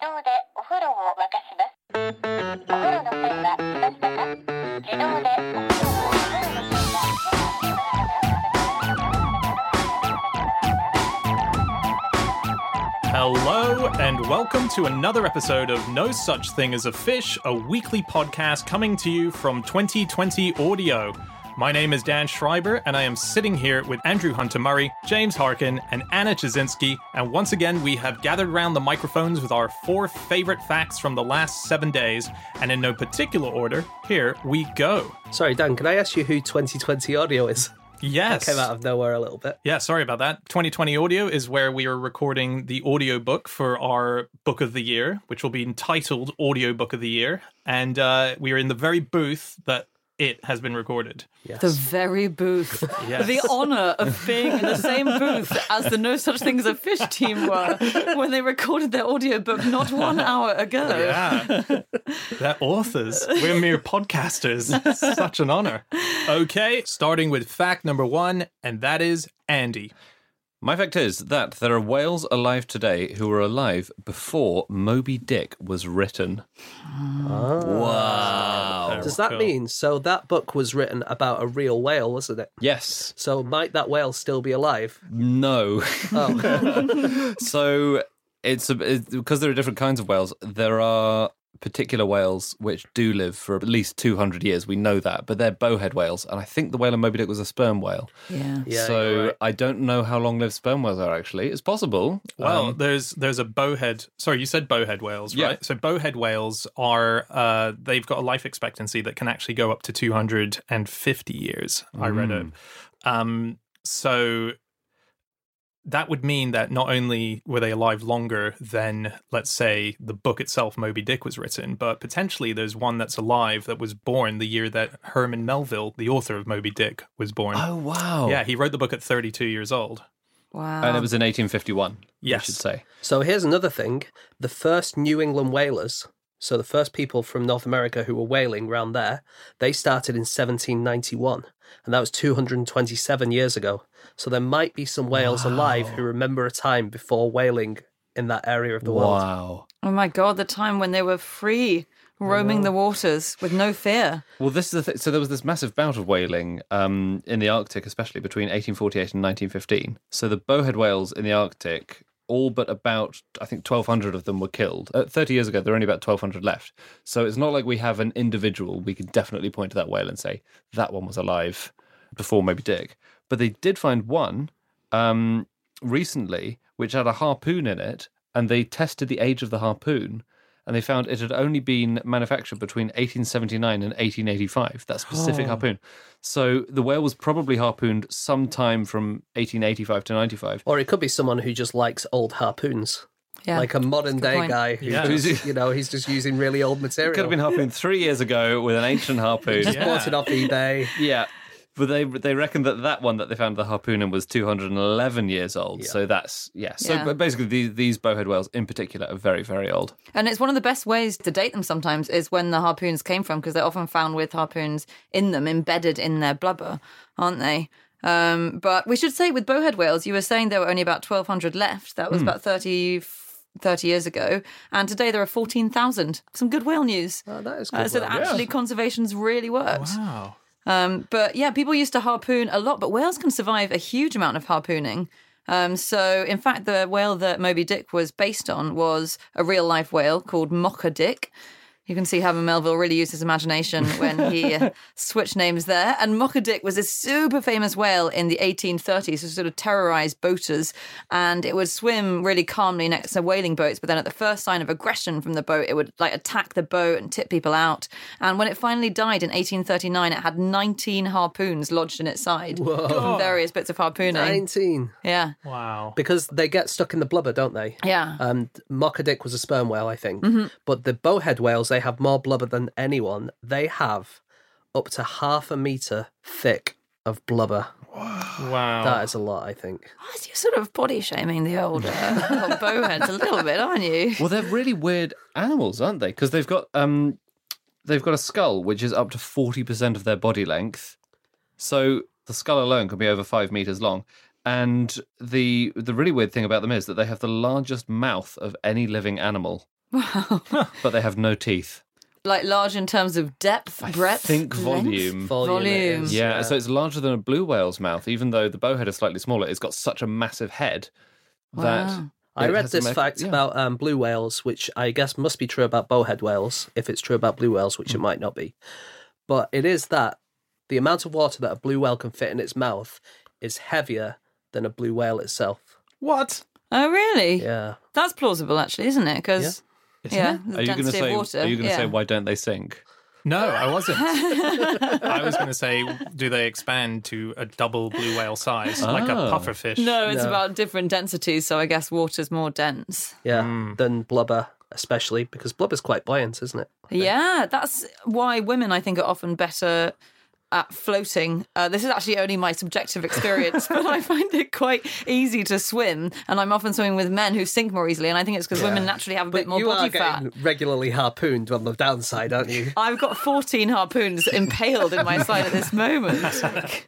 [0.00, 1.74] 動でお風呂を沸かします。
[1.92, 7.04] お風呂の線は来ましたか自動でお風呂をお風呂の線は
[13.12, 18.02] Hello, and welcome to another episode of No Such Thing as a Fish, a weekly
[18.02, 21.12] podcast coming to you from 2020 Audio.
[21.57, 25.35] My name is Dan Schreiber, and I am sitting here with Andrew Hunter Murray, James
[25.35, 26.95] Harkin, and Anna Ptaszynski.
[27.13, 31.13] And once again, we have gathered around the microphones with our four favorite facts from
[31.13, 32.29] the last seven days.
[32.61, 35.13] And in no particular order, here we go.
[35.31, 37.69] Sorry, Dan, can I ask you who 2020 Audio is?
[38.01, 38.45] Yes.
[38.45, 39.59] Came out of nowhere a little bit.
[39.63, 40.47] Yeah, sorry about that.
[40.49, 44.81] 2020 Audio is where we are recording the audio book for our book of the
[44.81, 47.41] year, which will be entitled Audio Book of the Year.
[47.65, 49.87] And uh, we are in the very booth that
[50.21, 51.25] it has been recorded.
[51.43, 51.61] Yes.
[51.61, 52.83] The very booth.
[53.07, 53.25] Yes.
[53.25, 56.75] The honour of being in the same booth as the No Such Thing as a
[56.75, 57.75] Fish team were
[58.15, 60.87] when they recorded their audiobook not one hour ago.
[60.87, 61.63] Yeah.
[62.39, 63.25] They're authors.
[63.27, 64.79] We're mere podcasters.
[64.85, 65.85] It's such an honor.
[66.29, 69.91] Okay, starting with fact number one, and that is Andy.
[70.63, 75.55] My fact is that there are whales alive today who were alive before Moby Dick
[75.59, 76.43] was written.
[76.85, 77.65] Ah.
[77.65, 78.50] Wow.
[79.03, 79.39] Does that Cool.
[79.39, 82.51] mean so that book was written about a real whale, wasn't it?
[82.59, 83.13] Yes.
[83.17, 84.99] So might that whale still be alive?
[85.11, 85.81] No.
[86.13, 88.03] Oh, so
[88.43, 90.33] it's, a, it's because there are different kinds of whales.
[90.41, 91.29] There are
[91.59, 94.65] particular whales which do live for at least 200 years.
[94.65, 96.25] We know that, but they're bowhead whales.
[96.25, 98.09] And I think the whale in Moby Dick was a sperm whale.
[98.29, 98.63] Yeah.
[98.65, 98.85] yeah.
[98.87, 99.35] so right.
[99.41, 101.49] I don't know how long lived sperm whales are actually.
[101.49, 102.21] It's possible.
[102.37, 104.05] Well, Um, there's there's a bowhead.
[104.17, 105.47] Sorry, you said bowhead whales, Yeah.
[105.47, 105.63] right?
[105.63, 109.81] So bowhead whales are uh, they've got a life expectancy that can actually go up
[109.83, 111.83] to 250 years.
[111.99, 112.47] I read it.
[113.03, 114.51] Um, so
[115.85, 120.39] that would mean that not only were they alive longer than, let's say, the book
[120.39, 124.47] itself, Moby Dick, was written, but potentially there's one that's alive that was born the
[124.47, 127.55] year that Herman Melville, the author of Moby Dick, was born.
[127.59, 128.27] oh, wow.
[128.29, 130.03] Yeah, he wrote the book at 32 years old.
[130.53, 130.83] Wow.
[130.83, 132.41] And it was in 1851, Yes.
[132.41, 132.83] I should say.
[133.01, 134.03] So here's another thing.
[134.39, 136.07] The first New England whalers,
[136.39, 139.23] so the first people from North America who were whaling round there,
[139.59, 141.45] they started in 1791.
[141.85, 143.83] And that was 227 years ago.
[144.21, 147.79] So there might be some whales alive who remember a time before whaling
[148.15, 149.13] in that area of the world.
[149.13, 149.65] Wow.
[149.81, 151.87] oh my God, the time when they were free,
[152.19, 154.23] roaming the waters with no fear.
[154.37, 157.39] Well, this is the th- so there was this massive bout of whaling um, in
[157.39, 159.97] the Arctic, especially between 1848 and 1915.
[160.11, 164.39] So the bowhead whales in the Arctic, all but about I think 1,200 of them
[164.39, 164.91] were killed.
[164.93, 166.73] Uh, 30 years ago, there were only about 1,200 left.
[167.05, 168.81] So it's not like we have an individual.
[168.81, 170.43] We can definitely point to that whale and say
[170.73, 171.73] that one was alive
[172.15, 172.97] before Moby Dick.
[173.31, 174.49] But they did find one
[174.91, 175.47] um,
[175.81, 180.23] recently, which had a harpoon in it, and they tested the age of the harpoon,
[180.67, 184.85] and they found it had only been manufactured between 1879 and 1885.
[184.87, 185.79] That specific harpoon.
[186.19, 190.63] So the whale was probably harpooned sometime from 1885 to 95.
[190.65, 193.07] Or it could be someone who just likes old harpoons.
[193.45, 193.57] Yeah.
[193.59, 194.49] Like a modern That's a good day point.
[194.51, 195.07] guy who Yeah.
[195.07, 197.15] just, you know, he's just using really old material.
[197.15, 199.63] Could have been harpooned three years ago with an ancient harpoon.
[199.63, 199.85] just Yeah.
[199.85, 200.85] bought it off eBay.
[200.99, 201.25] Yeah.
[201.81, 205.29] But they they reckon that that one that they found the harpoon in was 211
[205.29, 205.81] years old.
[205.81, 205.87] Yeah.
[205.87, 206.75] So that's yeah.
[206.75, 207.03] So Yeah.
[207.03, 209.95] but basically these these bowhead whales in particular are very very old.
[210.13, 213.01] And it's one of the best ways to date them sometimes is when the harpoons
[213.01, 216.79] came from because they're often found with harpoons in them, embedded in their blubber,
[217.17, 217.67] aren't they?
[218.03, 221.03] Um, but we should say with bowhead whales, you were saying there were only about
[221.03, 221.95] 1,200 left.
[221.95, 223.01] That was about 30,
[223.59, 224.43] 30 years ago.
[224.71, 226.21] And today there are 14,000.
[226.35, 227.23] Some good whale news.
[227.25, 227.79] Oh, that is good.
[227.79, 229.89] Uh, so well, that actually conservation's really worked.
[229.97, 230.35] Wow.
[230.65, 234.15] Um, but yeah, people used to harpoon a lot, but whales can survive a huge
[234.15, 235.07] amount of harpooning.
[235.47, 239.65] Um, so, in fact, the whale that Moby Dick was based on was a real
[239.65, 241.31] life whale called Mocha Dick.
[241.91, 245.97] You can see how Melville really used his imagination when he uh, switched names there.
[245.99, 250.21] And Mocha Dick was a super famous whale in the 1830s who sort of terrorized
[250.21, 250.73] boaters.
[251.11, 253.77] And it would swim really calmly next to whaling boats.
[253.77, 256.53] But then at the first sign of aggression from the boat, it would like attack
[256.53, 257.89] the boat and tip people out.
[258.21, 262.55] And when it finally died in 1839, it had 19 harpoons lodged in its side
[262.55, 264.13] from various bits of harpooning.
[264.13, 264.91] 19.
[265.03, 265.33] Yeah.
[265.43, 265.91] Wow.
[265.97, 267.75] Because they get stuck in the blubber, don't they?
[267.83, 268.15] Yeah.
[268.21, 270.23] Um, Mocha Dick was a sperm whale, I think.
[270.23, 270.45] Mm-hmm.
[270.63, 273.29] But the bowhead whales, they have more blubber than anyone.
[273.43, 274.21] They have
[274.73, 277.67] up to half a meter thick of blubber.
[277.93, 278.83] Wow.
[278.85, 279.91] That is a lot, I think.
[280.01, 283.83] Oh, You're sort of body shaming the old, uh, old bowheads a little bit, aren't
[283.83, 284.15] you?
[284.19, 286.07] Well, they're really weird animals, aren't they?
[286.07, 287.19] Because they've got um,
[287.83, 290.97] they've got a skull which is up to forty percent of their body length.
[291.57, 294.05] So the skull alone can be over five meters long.
[294.45, 298.37] And the the really weird thing about them is that they have the largest mouth
[298.37, 299.67] of any living animal.
[299.91, 301.81] But they have no teeth.
[302.23, 304.63] Like large in terms of depth, I breadth, think length?
[304.85, 305.27] volume.
[305.27, 305.65] Volume.
[305.65, 306.03] it Volume.
[306.03, 308.95] is, Yeah, so it's larger than a blue whale's mouth, even though the bowhead is
[308.95, 309.47] slightly smaller.
[309.47, 310.89] It's got such a massive head
[311.53, 312.11] that Wow.
[312.35, 313.27] I it read has to this make- fact yeah.
[313.27, 317.01] about um, blue whales, which I guess must be true about bowhead whales, if it's
[317.01, 318.03] true about blue whales, which it Hmm.
[318.03, 318.53] might not be.
[319.27, 320.19] But it is that
[320.69, 323.01] the amount of water that a blue whale can fit in its mouth
[323.41, 324.17] is heavier
[324.53, 325.79] than a blue whale itself.
[325.99, 326.43] What?
[326.71, 327.41] Oh, really?
[327.41, 327.75] Yeah.
[327.93, 329.15] That's plausible, actually, isn't it?
[329.15, 329.63] Because
[330.03, 330.57] Isn't yeah, it?
[330.57, 331.15] Are you going to say?
[331.15, 331.39] water.
[331.41, 331.77] Are you going to yeah.
[331.77, 332.83] say why don't they sink?
[333.23, 333.99] No, I wasn't.
[334.01, 339.07] I was going to say, do they expand to a double blue whale size, like
[339.09, 339.29] a Oh.
[339.29, 339.77] puffer fish?
[339.77, 340.29] No, it's No.
[340.29, 343.13] about different densities, so I guess water's more dense.
[343.23, 343.43] Yeah.
[343.43, 343.75] Hmm.
[343.75, 346.69] Than blubber, especially because blubber's quite buoyant, isn't it?
[346.89, 349.93] Yeah, that's why women, I think, are often better
[350.51, 351.45] at floating.
[351.55, 355.59] Uh, this is actually only my subjective experience, but I find it quite easy to
[355.59, 358.47] swim, and I'm often swimming with men who sink more easily, and I think it's
[358.47, 360.23] because women naturally have a bit But more you body are fat.
[360.23, 362.71] getting regularly harpooned on the downside, aren't you?
[362.77, 366.21] I've got 14 harpoons impaled in my side at this moment.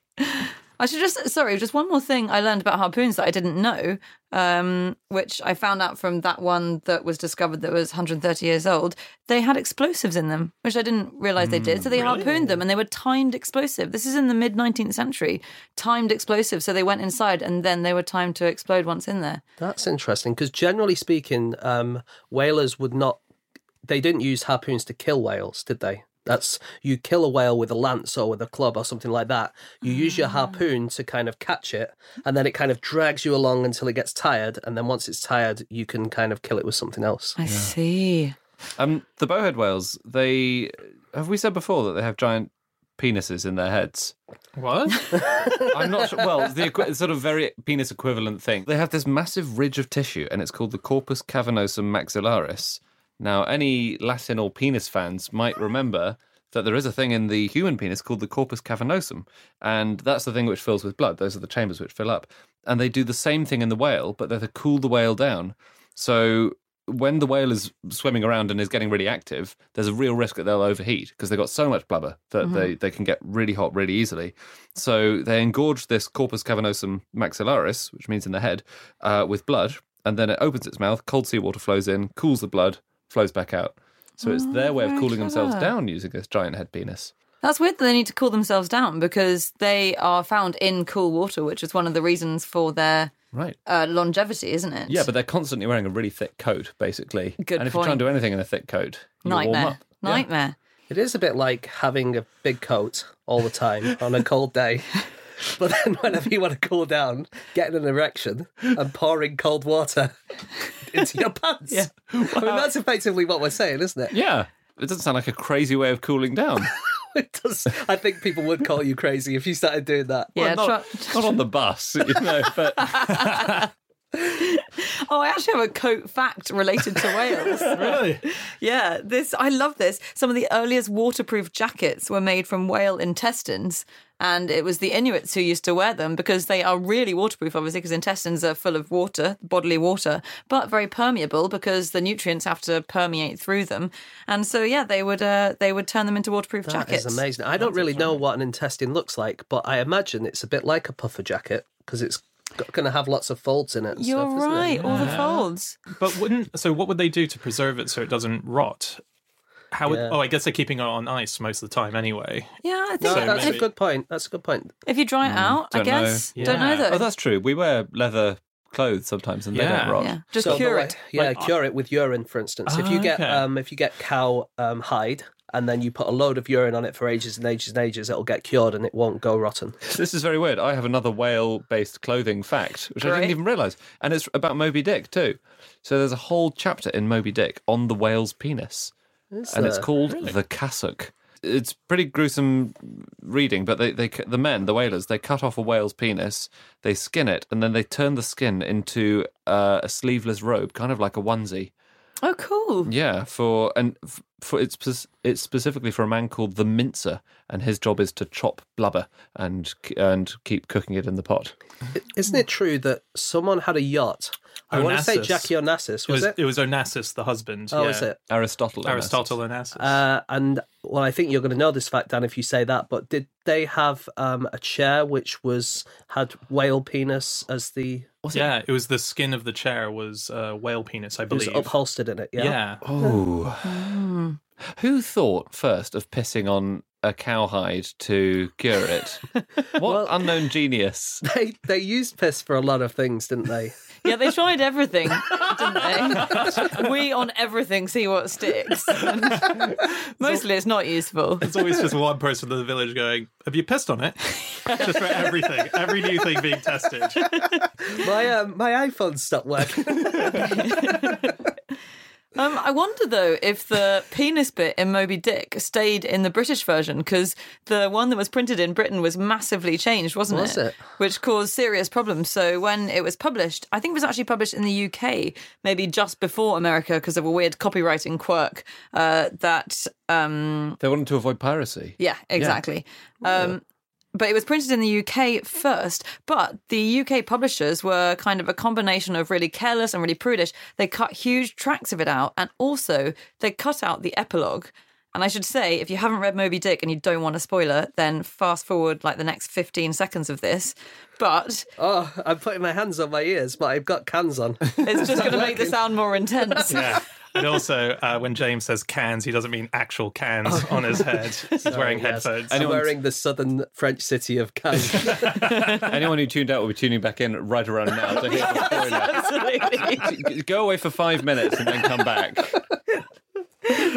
[0.79, 3.61] I should just, sorry, just one more thing I learned about harpoons that I didn't
[3.61, 3.97] know,
[4.31, 8.65] um, which I found out from that one that was discovered that was 130 years
[8.65, 8.95] old.
[9.27, 11.83] They had explosives in them, which I didn't realize they did.
[11.83, 13.91] So they harpooned them and they were timed explosive.
[13.91, 15.41] This is in the mid 19th century,
[15.75, 16.63] timed explosive.
[16.63, 19.41] So they went inside and then they were timed to explode once in there.
[19.57, 23.19] That's interesting because generally speaking, um, whalers would not.
[23.85, 26.03] They didn't use harpoons to kill whales, did they?
[26.25, 29.27] That's you kill a whale with a lance or with a club or something like
[29.27, 29.53] that.
[29.81, 31.91] You use your harpoon to kind of catch it,
[32.25, 35.07] and then it kind of drags you along until it gets tired, and then once
[35.09, 37.35] it's tired, you can kind of kill it with something else.
[37.37, 38.35] I see.
[38.77, 39.97] Um, the bowhead whales.
[40.05, 40.69] They
[41.13, 42.51] have we said before that they have giant
[42.97, 44.15] penises in their heads.
[44.55, 44.89] What?
[45.75, 46.19] I'm not sure.
[46.19, 48.65] Well, the equi- sort of very penis equivalent thing.
[48.65, 52.79] They have this massive ridge of tissue, and it's called the corpus cavernosum maxillaris.
[53.23, 56.17] Now, any Latin or penis fans might remember
[56.51, 59.25] that there is a thing in the human penis called the corpus cavernosum,
[59.61, 61.17] and that's the thing which fills with blood.
[61.17, 62.27] Those are the chambers which fill up,
[62.67, 65.15] and they do the same thing in the whale, but they're to cool the whale
[65.15, 65.55] down.
[65.95, 66.51] So
[66.85, 70.35] when the whale is swimming around and is getting really active, there's a real risk
[70.35, 73.53] that they'll overheat because they've got so much blubber that they, they can get really
[73.53, 74.33] hot really easily.
[74.75, 78.63] So they engorge this corpus cavernosum maxillaris, which means in the head,
[78.99, 82.49] uh, with blood, and then it opens its mouth, cold seawater flows in, cools the
[82.49, 83.75] blood, flows back out.
[84.15, 87.13] So it's their way of very cooling themselves down using this giant head penis.
[87.41, 91.11] That's weird that they need to cool themselves down because they are found in cool
[91.11, 93.57] water, which is one of the reasons for their Right.
[93.65, 94.89] uh, longevity, isn't it?
[94.91, 97.35] Yeah, but they're constantly wearing a really thick coat, basically.
[97.43, 97.91] Good and if you try point.
[97.93, 99.79] and do anything in a thick coat, you warm nightmare.
[100.03, 100.09] Yeah.
[100.09, 100.55] nightmare.
[100.89, 104.53] It is a bit like having a big coat all the time on a cold
[104.53, 104.81] day.
[105.59, 110.11] But then, whenever you want to cool down, getting an erection and pouring cold water
[110.93, 111.71] into your pants.
[111.71, 111.85] Yeah.
[112.11, 114.11] I mean, that's effectively what we're saying, isn't it?
[114.13, 114.45] Yeah.
[114.79, 116.65] It doesn't sound like a crazy way of cooling down.
[117.15, 117.67] It does.
[117.87, 120.31] I think people would call you crazy if you started doing that.
[120.33, 122.73] Yeah, Well, not, try- not on the bus, you know, but
[125.09, 127.61] Oh, I actually have a coat fact related to whales.
[127.79, 128.19] really?
[128.59, 129.99] yeah, this I love this.
[130.15, 133.85] Some of the earliest waterproof jackets were made from whale intestines,
[134.23, 137.55] and it was the Inuits who used to wear them because they are really waterproof,
[137.55, 142.45] obviously, because intestines are full of water, bodily water, but very permeable because the nutrients
[142.45, 143.91] have to permeate through them.
[144.25, 147.05] And so, yeah, they would uh, they would turn them into waterproof That jackets.
[147.05, 147.45] is amazing.
[147.45, 150.63] I don't really know what an intestine looks like, but I imagine it's a bit
[150.63, 152.21] like a puffer jacket because it's
[152.71, 153.97] going to have lots of folds in it.
[153.97, 154.53] And You're stuff, isn't it?
[154.55, 155.77] right, all the folds.
[155.99, 156.71] But wouldn't so?
[156.71, 158.99] What would they do to preserve it so it doesn't rot?
[159.73, 159.99] How would?
[159.99, 160.09] Yeah.
[160.11, 162.47] Oh, I guess they're keeping it on ice most of the time anyway.
[162.63, 164.07] Yeah, I think No, So that's maybe- a good point.
[164.09, 164.71] That's a good point.
[164.87, 166.01] if you dry it out, I don't know.
[166.03, 166.33] guess.
[166.33, 166.75] Don't know Yeah.
[166.75, 166.89] though.
[166.95, 167.39] oh, that's true.
[167.39, 168.37] We wear leather
[168.71, 170.03] clothes sometimes and they don't rot.
[170.05, 170.97] yeah, just So, cure but, it.
[171.11, 172.77] Yeah, Like- cure it with urine, for instance.
[172.77, 173.29] if Ah, you get okay.
[173.29, 176.73] um, if you get cow um, hide and then you put a load of urine
[176.73, 179.37] on it for ages and ages and ages, it'll get cured and it won't go
[179.37, 179.75] rotten.
[179.97, 180.57] This is very weird.
[180.57, 184.81] I have another whale-based clothing fact, which I didn't even realise, and it's about Moby
[184.81, 185.37] Dick too.
[185.83, 188.91] So there's a whole chapter in Moby Dick on the whale's penis,
[189.33, 189.83] and it's there?
[189.83, 191.13] called the cassock.
[191.41, 192.73] It's pretty gruesome
[193.21, 196.49] reading, but they, they the men, the whalers, they cut off a whale's penis,
[196.83, 200.91] they skin it, and then they turn the skin into uh, a sleeveless robe, kind
[200.91, 201.71] of like a onesie.
[202.21, 202.93] Oh, cool.
[202.93, 203.97] Yeah, for and
[204.39, 208.25] for it's it's specifically for a man called the mincer, and his job is to
[208.25, 211.53] chop blubber and and keep cooking it in the pot.
[212.15, 214.31] Isn't it true that someone had a yacht?
[214.69, 216.35] I want to say Jackie Onassis, It was was it?
[216.39, 217.69] it was Onassis, the husband.
[217.71, 217.89] Oh, yeah.
[217.89, 218.17] is it?
[218.31, 218.87] Aristotle.
[218.87, 219.77] Aristotle Onassis.
[219.79, 222.63] Uh, and well, I think you're going to know this fact, Dan, if you say
[222.63, 222.89] that.
[222.89, 228.35] But did they have um, a chair which was had whale penis as the Was
[228.35, 228.39] it?
[228.39, 231.45] yeah, it was the skin of the chair was uh, whale penis, I It was
[231.45, 231.65] believe.
[231.65, 232.29] upholstered in it.
[232.33, 232.43] Yeah.
[232.43, 232.77] yeah.
[232.87, 234.37] Oh.
[234.79, 239.19] Who thought first of pissing on a cowhide to cure it?
[239.73, 241.21] What Well- unknown genius?
[241.35, 243.73] They they used piss for a lot of things, didn't they?
[244.05, 245.07] Yeah, they tried everything,
[245.57, 246.89] didn't they?
[246.89, 248.83] we on everything see what sticks.
[250.19, 251.39] Mostly it's not useful.
[251.41, 254.13] It's always just one person in the village going, Have you pissed on it?
[254.67, 257.01] just for everything, every new thing being tested.
[258.05, 259.85] my um, my iPhone stopped working.
[262.35, 266.63] Um, I wonder though if the penis bit in Moby Dick stayed in the British
[266.63, 267.35] version because
[267.65, 270.75] the one that was printed in Britain was massively changed, wasn't Was it?
[270.97, 272.29] Which caused serious problems.
[272.29, 275.85] So when it was published, I think it was actually published in the UK, maybe
[275.87, 278.63] just before America because of a weird copywriting quirk.
[278.93, 281.95] Uh, that um, They wanted to avoid piracy.
[281.99, 282.85] yeah, exactly.
[283.23, 283.61] Um,
[284.13, 286.03] but it was printed in the UK first.
[286.25, 290.51] But the UK publishers were kind of a combination of really careless and really prudish.
[290.77, 294.67] They cut huge tracts of it out, and also they cut out the epilogue.
[295.15, 297.39] And I should say, if you haven't read Moby Dick and you don't want a
[297.39, 300.73] spoiler, then fast forward like the next 15 seconds of this.
[301.19, 304.57] But Oh, I'm putting my hands on my ears, but I've got cans on.
[304.61, 306.71] it's just going to make the sound more intense.
[306.73, 306.99] Yeah.
[307.35, 311.33] And also, uh, when James says cans, he doesn't mean actual cans on his head.
[311.49, 312.23] He's wearing yes.
[312.25, 312.51] headphones.
[312.51, 314.93] I'm Anyone's- wearing the southern French city of Cannes.
[315.83, 318.65] Anyone who tuned out will be tuning back in right around now to hear the
[319.29, 319.57] spoiler.
[319.93, 320.41] Absolutely.
[320.43, 322.37] Go away for five minutes and then come back.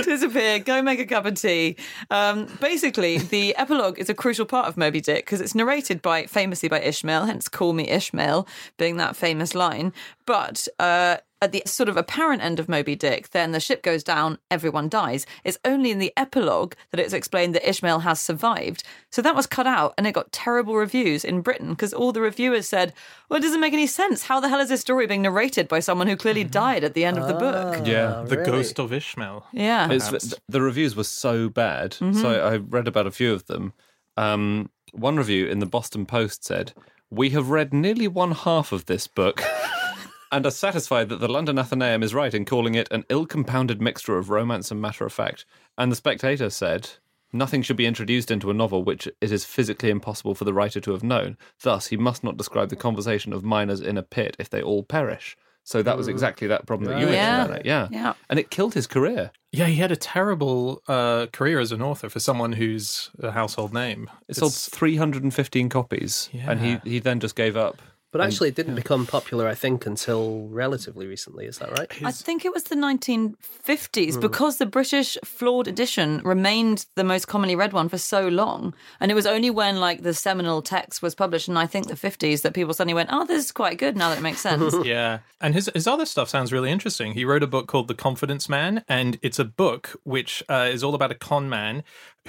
[0.04, 1.76] disappear, go make a cup of tea.
[2.10, 6.26] Um, basically, the epilogue is a crucial part of Moby Dick because it's narrated by
[6.26, 8.46] famously by Ishmael, hence "Call Me Ishmael"
[8.78, 9.92] being that famous line.
[10.24, 14.02] But uh, at the sort of apparent end of Moby Dick, then the ship goes
[14.02, 15.26] down, everyone dies.
[15.44, 18.82] It's only in the epilogue that it's explained that Ishmael has survived.
[19.10, 22.20] So that was cut out, and it got terrible reviews in Britain because all the
[22.20, 22.92] reviewers said,
[23.28, 24.24] "Well, it doesn't make any sense.
[24.24, 26.50] How the hell is this story being narrated by someone who clearly mm-hmm.
[26.50, 28.24] died at the end of the ah, book?" Yeah.
[28.26, 28.50] the really?
[28.50, 29.46] ghost of Ishmael.
[29.52, 29.90] Yeah.
[29.90, 31.94] It's, the reviews were so bad.
[31.94, 33.72] So I, I read about a few of them.
[34.16, 36.72] Um, one review in the Boston Post said,
[37.10, 39.42] We have read nearly one half of this book
[40.32, 43.80] and are satisfied that the London Athenaeum is right in calling it an ill compounded
[43.80, 45.44] mixture of romance and matter of fact.
[45.78, 46.90] And the Spectator said,
[47.32, 50.80] Nothing should be introduced into a novel which it is physically impossible for the writer
[50.80, 51.36] to have known.
[51.62, 54.82] Thus, he must not describe the conversation of miners in a pit if they all
[54.84, 55.36] perish.
[55.64, 57.44] So that was exactly that problem that you mentioned, Yeah.
[57.44, 57.62] Anna.
[57.64, 57.88] Yeah.
[57.90, 58.12] Yeah.
[58.30, 59.32] And it killed his career.
[59.50, 63.74] Yeah, he had a terrible uh, career as an author for someone who's a household
[63.74, 64.08] name.
[64.28, 67.82] It sold 315 copies, and he, he then just gave up.
[68.12, 71.44] But actually, it didn't become popular, I think, until relatively recently.
[71.46, 71.90] Is that right?
[72.02, 77.56] I think it was the 1950s because the British flawed edition remained the most commonly
[77.56, 78.74] read one for so long.
[79.00, 81.94] And it was only when like the seminal text was published in I think the
[81.94, 84.74] 50s that people suddenly went, "Oh, this is quite good now that it makes sense."
[84.84, 85.18] Yeah.
[85.40, 87.12] And his his other stuff sounds really interesting.
[87.12, 90.82] He wrote a book called The Confidence Man, and it's a book which uh, is
[90.82, 91.82] all about a con man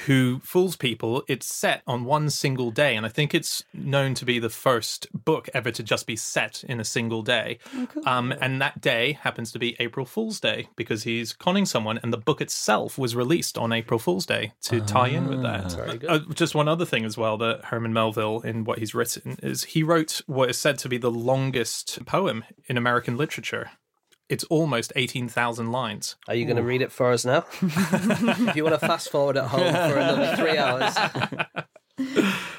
[0.05, 1.23] who fools people.
[1.27, 5.07] It's set on one single day, and I think it's known to be the first
[5.13, 7.59] book ever to just be set in a single day.
[8.05, 12.13] um, and that day happens to be April Fool's Day because he's conning someone, and
[12.13, 15.75] the book itself was released on April Fool's Day to tie in with that.
[15.99, 16.05] Good.
[16.05, 19.63] Uh, just one other thing as well that Herman Melville, in what he's written, is
[19.63, 23.71] he wrote what is said to be the longest poem in American literature.
[24.29, 26.17] It's almost 18,000 lines.
[26.27, 27.45] Are you going to read it for us now?
[27.61, 30.95] if you want to fast forward at home for another three hours.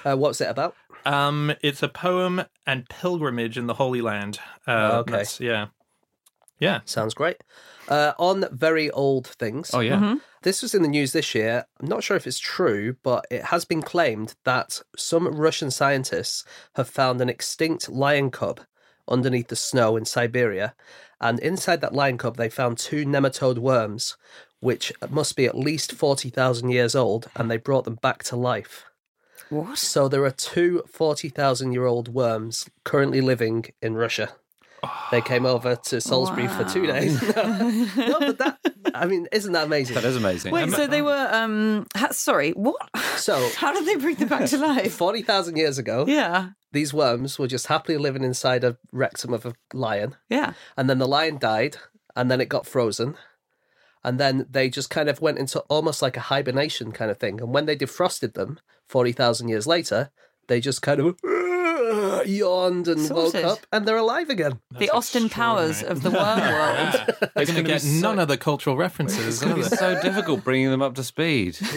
[0.05, 0.75] Uh, what's it about?
[1.05, 4.41] Um, it's a poem and pilgrimage in the Holy Land.
[4.67, 5.11] Uh, Okay.
[5.13, 5.67] that's- Yeah.
[6.59, 6.81] Yeah.
[6.87, 7.37] Sounds great.
[7.89, 9.71] Uh, on very old things.
[9.73, 10.17] Oh, yeah.
[10.43, 11.67] This was in the news this year.
[11.81, 16.45] I'm not sure if it's true, but it has been claimed that some Russian scientists
[16.75, 18.61] have found an extinct lion cub
[19.09, 20.75] underneath the snow in Siberia.
[21.21, 24.17] And inside that lion cub, they found two nematode worms,
[24.61, 28.85] which must be at least 40,000 years old, and they brought them back to life.
[29.51, 29.79] what?
[29.79, 34.31] So there are two 40,000 year old worms currently living in Russia.
[35.11, 37.21] They came over to Salisbury for two days.
[37.37, 38.59] no, but that,
[38.95, 39.95] I mean, isn't that amazing?
[39.95, 40.53] That is amazing.
[40.53, 42.77] Wait, Um, so they were um ha- sorry, what?
[43.17, 44.93] So, How did they bring them back to life?
[44.95, 46.51] 40,000 years ago, Yeah.
[46.73, 50.15] these worms were just happily living inside a rectum of a lion.
[50.29, 50.53] Yeah.
[50.77, 51.77] And then the lion died,
[52.15, 53.17] and then it got frozen.
[54.05, 57.41] And then they just kind of went into almost like a hibernation kind of thing.
[57.41, 60.11] And when they defrosted them 40,000 years later,
[60.47, 61.17] they just kind of
[62.29, 63.45] yawned and Sorted.
[63.45, 64.61] woke up, and they're alive again.
[64.79, 67.31] the Austin Powers of the worm world.
[67.35, 69.27] They're going to get so- none of the cultural references.
[69.27, 71.59] it's going to be so difficult bringing them up to speed.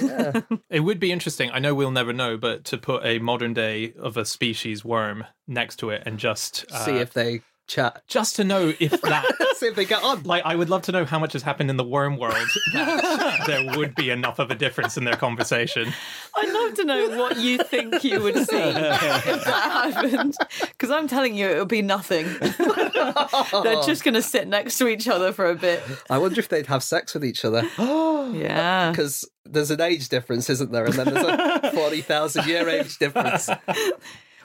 [0.69, 1.49] It would be interesting.
[1.51, 5.25] I know we'll never know, but to put a modern day of a species worm
[5.47, 7.41] next to it and just uh, See if they
[7.71, 8.03] chat.
[8.07, 9.25] just to know if that.
[9.55, 10.23] See if they get on.
[10.23, 13.43] Like, I would love to know how much has happened in the worm world that
[13.47, 15.93] there would be enough of a difference in their conversation.
[16.35, 20.35] I'd love to know what you think you would see if that happened.
[20.61, 22.25] Because I'm telling you, it would be nothing.
[22.39, 25.81] They're just going to sit next to each other for a bit.
[26.09, 27.67] I wonder if they'd have sex with each other.
[28.31, 28.91] Yeah.
[28.91, 30.85] Because there's an age difference, isn't there?
[30.85, 31.25] And then there's
[31.63, 33.49] a 40,000 year age difference.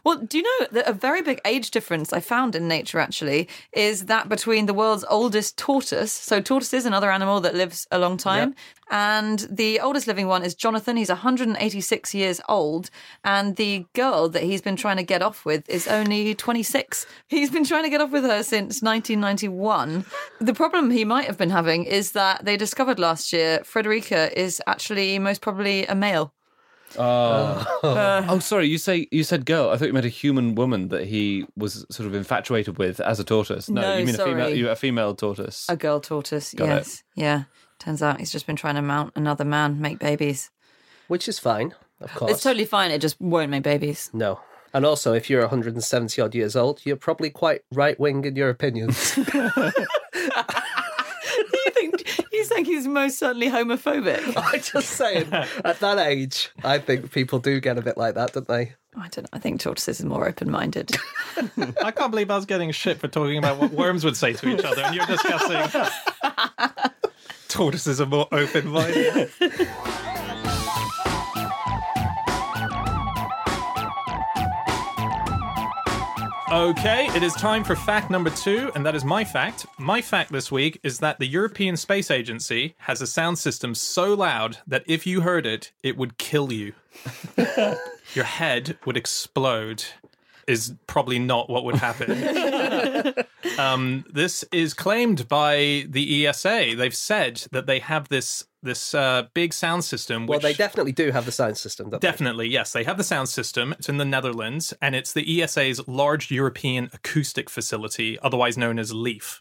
[0.06, 3.48] Well, do you know that a very big age difference I found in nature actually
[3.72, 7.98] is that between the world's oldest tortoise, so tortoise is another animal that lives a
[7.98, 8.54] long time,
[8.88, 10.96] and the oldest living one is Jonathan.
[10.96, 12.88] He's 186 years old,
[13.25, 17.04] and the girl that he's been trying to get off with is only 26.
[17.26, 20.04] He's been trying to get off with her since 1991.
[20.40, 24.62] The problem he might have been having is that they discovered last year Frederica is
[24.68, 26.32] actually most probably a male.
[26.98, 28.66] Oh, uh, oh, sorry.
[28.66, 29.70] You say you said girl.
[29.70, 33.20] I thought you meant a human woman that he was sort of infatuated with as
[33.20, 33.68] a tortoise.
[33.68, 34.48] No, No, you mean a female.
[34.50, 35.66] You a female tortoise.
[35.68, 36.68] A girl tortoise, Got it.
[36.68, 37.02] yes.
[37.14, 37.44] Yeah.
[37.78, 40.50] Turns out he's just been trying to mount another man, make babies.
[41.08, 42.32] Which is fine, of course.
[42.32, 42.90] It's totally fine.
[42.90, 44.10] It just won't make babies.
[44.12, 44.40] No.
[44.74, 48.50] And also, if you're 170 odd years old, you're probably quite right wing in your
[48.50, 49.18] opinions.
[52.50, 54.34] you think you he's most certainly homophobic?
[54.52, 58.32] I'm just saying, at that age, I think people do get a bit like that,
[58.32, 58.74] don't they?
[58.96, 59.28] I don't know.
[59.32, 60.96] I think tortoises are more open-minded.
[61.84, 64.48] I can't believe I was getting shit for talking about what worms would say to
[64.48, 65.90] each other, and you're discussing
[67.48, 69.30] tortoises are more open minded.
[76.56, 79.66] Okay, it is time for fact number two, and that is my fact.
[79.78, 84.14] My fact this week is that the European Space Agency has a sound system so
[84.14, 86.72] loud that if you heard it, it would kill you.
[88.14, 89.84] Your head would explode,
[90.46, 93.14] is probably not what would happen.
[93.58, 96.74] um, this is claimed by the ESA.
[96.76, 100.26] They've said that they have this this uh, big sound system.
[100.26, 102.08] Well, they definitely do have the sound system, don't they?
[102.08, 102.73] Definitely, yes.
[102.73, 103.73] They have the sound system.
[103.78, 108.92] It's in the Netherlands, and it's the ESA's large European acoustic facility, otherwise known as
[108.92, 109.40] LEAF.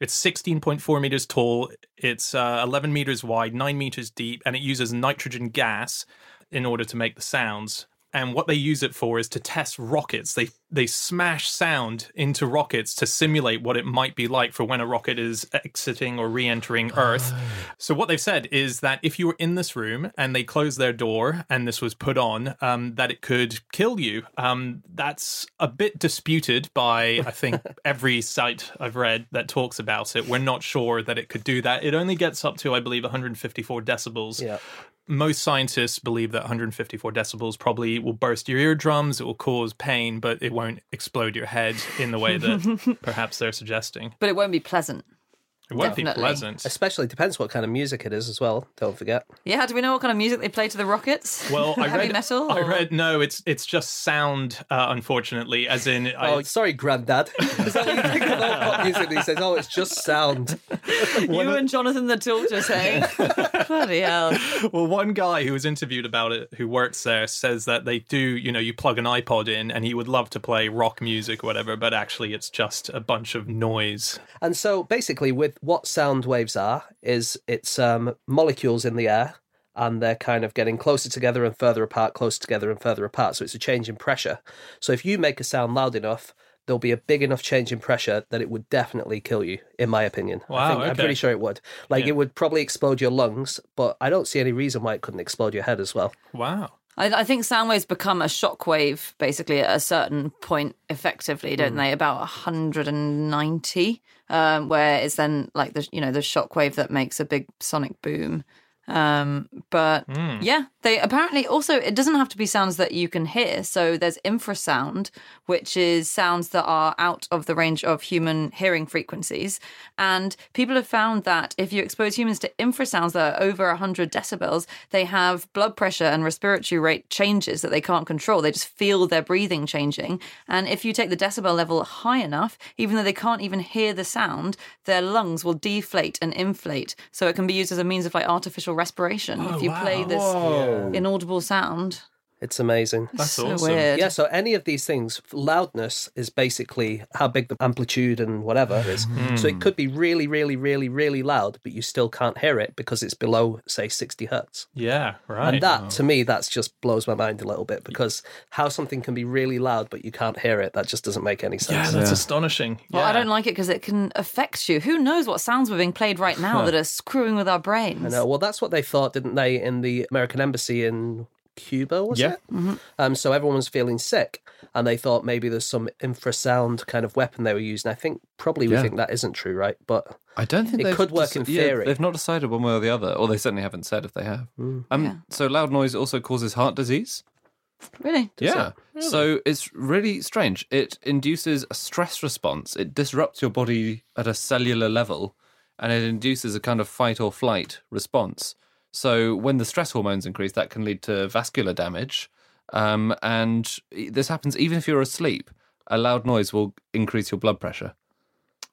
[0.00, 4.92] It's 16.4 meters tall, it's uh, 11 meters wide, 9 meters deep, and it uses
[4.92, 6.06] nitrogen gas
[6.50, 7.86] in order to make the sounds.
[8.12, 10.34] And what they use it for is to test rockets.
[10.34, 14.80] They they smash sound into rockets to simulate what it might be like for when
[14.80, 17.30] a rocket is exiting or re-entering Earth.
[17.76, 20.78] So what they've said is that if you were in this room and they closed
[20.78, 24.22] their door and this was put on, um, that it could kill you.
[24.38, 30.16] Um, that's a bit disputed by I think every site I've read that talks about
[30.16, 30.26] it.
[30.26, 31.84] We're not sure that it could do that.
[31.84, 34.56] It only gets up to I believe 154 decibels Yeah.
[35.08, 40.20] Most scientists believe that 154 decibels probably will burst your eardrums, it will cause pain,
[40.20, 44.14] but it won't explode your head in the way that perhaps they're suggesting.
[44.20, 45.04] but it won't be pleasant.
[45.72, 46.64] It won't be pleasant.
[46.64, 48.66] Especially depends what kind of music it is as well.
[48.76, 49.26] Don't forget.
[49.44, 51.50] Yeah, do we know what kind of music they play to the rockets?
[51.50, 54.64] Well, I Heavy read, metal, I read no, it's it's just sound.
[54.70, 57.30] Uh, unfortunately, as in, I, Oh, sorry, Grandad.
[57.40, 59.36] Is that what you think of all pop music these days?
[59.38, 60.58] Oh, it's just sound.
[61.20, 63.04] you and Jonathan the tortoise, say,
[63.66, 64.36] Bloody hell.
[64.72, 68.18] well, one guy who was interviewed about it, who works there, says that they do.
[68.18, 71.42] You know, you plug an iPod in, and he would love to play rock music
[71.44, 74.18] or whatever, but actually, it's just a bunch of noise.
[74.40, 79.36] And so basically, with what sound waves are, is it's um, molecules in the air
[79.74, 83.36] and they're kind of getting closer together and further apart, closer together and further apart.
[83.36, 84.40] So it's a change in pressure.
[84.80, 86.34] So if you make a sound loud enough,
[86.66, 89.88] there'll be a big enough change in pressure that it would definitely kill you, in
[89.88, 90.42] my opinion.
[90.48, 91.60] I Wow, think, I'm pretty sure it would.
[91.88, 92.10] Like Yeah.
[92.10, 95.20] it would probably explode your lungs, but I don't see any reason why it couldn't
[95.20, 96.12] explode your head as well.
[96.34, 96.72] Wow.
[96.96, 101.76] I, I think sound waves become a shockwave basically at a certain point effectively, don't
[101.76, 101.90] they?
[101.92, 107.24] About 190, um, where it's then like the you know the shockwave that makes a
[107.24, 108.44] big sonic boom.
[108.88, 110.04] Um, but
[110.42, 113.62] yeah, they apparently also it doesn't have to be sounds that you can hear.
[113.62, 115.10] So there's infrasound,
[115.46, 119.60] which is sounds that are out of the range of human hearing frequencies.
[119.98, 124.10] And people have found that if you expose humans to infrasounds that are over 100
[124.10, 128.42] decibels, they have blood pressure and respiratory rate changes that they can't control.
[128.42, 130.20] They just feel their breathing changing.
[130.48, 133.92] And if you take the decibel level high enough, even though they can't even hear
[133.92, 136.96] the sound, their lungs will deflate and inflate.
[137.12, 139.40] So it can be used as a means of like artificial respiration.
[139.40, 140.22] Oh, if you play this
[140.94, 142.02] inaudible sound.
[142.42, 143.08] It's amazing.
[143.14, 143.72] That's so awesome.
[143.72, 144.00] weird.
[144.00, 148.82] Yeah, so any of these things, loudness is basically how big the amplitude and whatever
[148.86, 149.06] is.
[149.36, 149.58] So it hmm.
[149.60, 153.14] could be really, really, really, really loud, but you still can't hear it because it's
[153.14, 154.66] below, say, 60 hertz.
[154.74, 155.54] Yeah, right.
[155.54, 159.02] And that, to me, that's just blows my mind a little bit because how something
[159.02, 161.70] can be really loud but you can't hear it, that just doesn't make any sense.
[161.70, 161.94] yeah, sense.
[161.94, 162.80] that's astonishing.
[162.90, 164.80] Well, I don't like it because it can affect you.
[164.80, 168.04] Who knows what sounds were being played right now that are screwing with our brains?
[168.04, 168.26] I know.
[168.26, 172.36] Well, that's what they thought, didn't they, in the American embassy in Cuba, was Yeah.
[172.52, 172.78] it?
[172.98, 174.42] Um, so everyone was feeling sick,
[174.74, 177.90] and they thought maybe there's some infrasound kind of weapon they were using.
[177.90, 178.82] I think probably we Yeah.
[178.82, 179.76] think that isn't true, right?
[179.86, 181.84] But I don't think It they've could work deci- in yeah, theory.
[181.84, 184.24] they've not decided one way or the other, or they certainly haven't said if they
[184.24, 184.48] have.
[184.58, 185.16] Um, Yeah.
[185.30, 187.22] So loud noise also causes heart disease.
[188.00, 188.30] Really?
[188.38, 188.72] yeah.
[189.00, 190.66] So it's really strange.
[190.70, 192.76] It induces a stress response.
[192.76, 195.34] It disrupts your body at a cellular level,
[195.78, 198.54] and it induces a kind of fight or flight response.
[198.92, 202.30] So when the stress hormones increase, that can lead to vascular damage.
[202.72, 205.50] Um, and this happens even if you're asleep.
[205.88, 207.94] A loud noise will increase your blood pressure.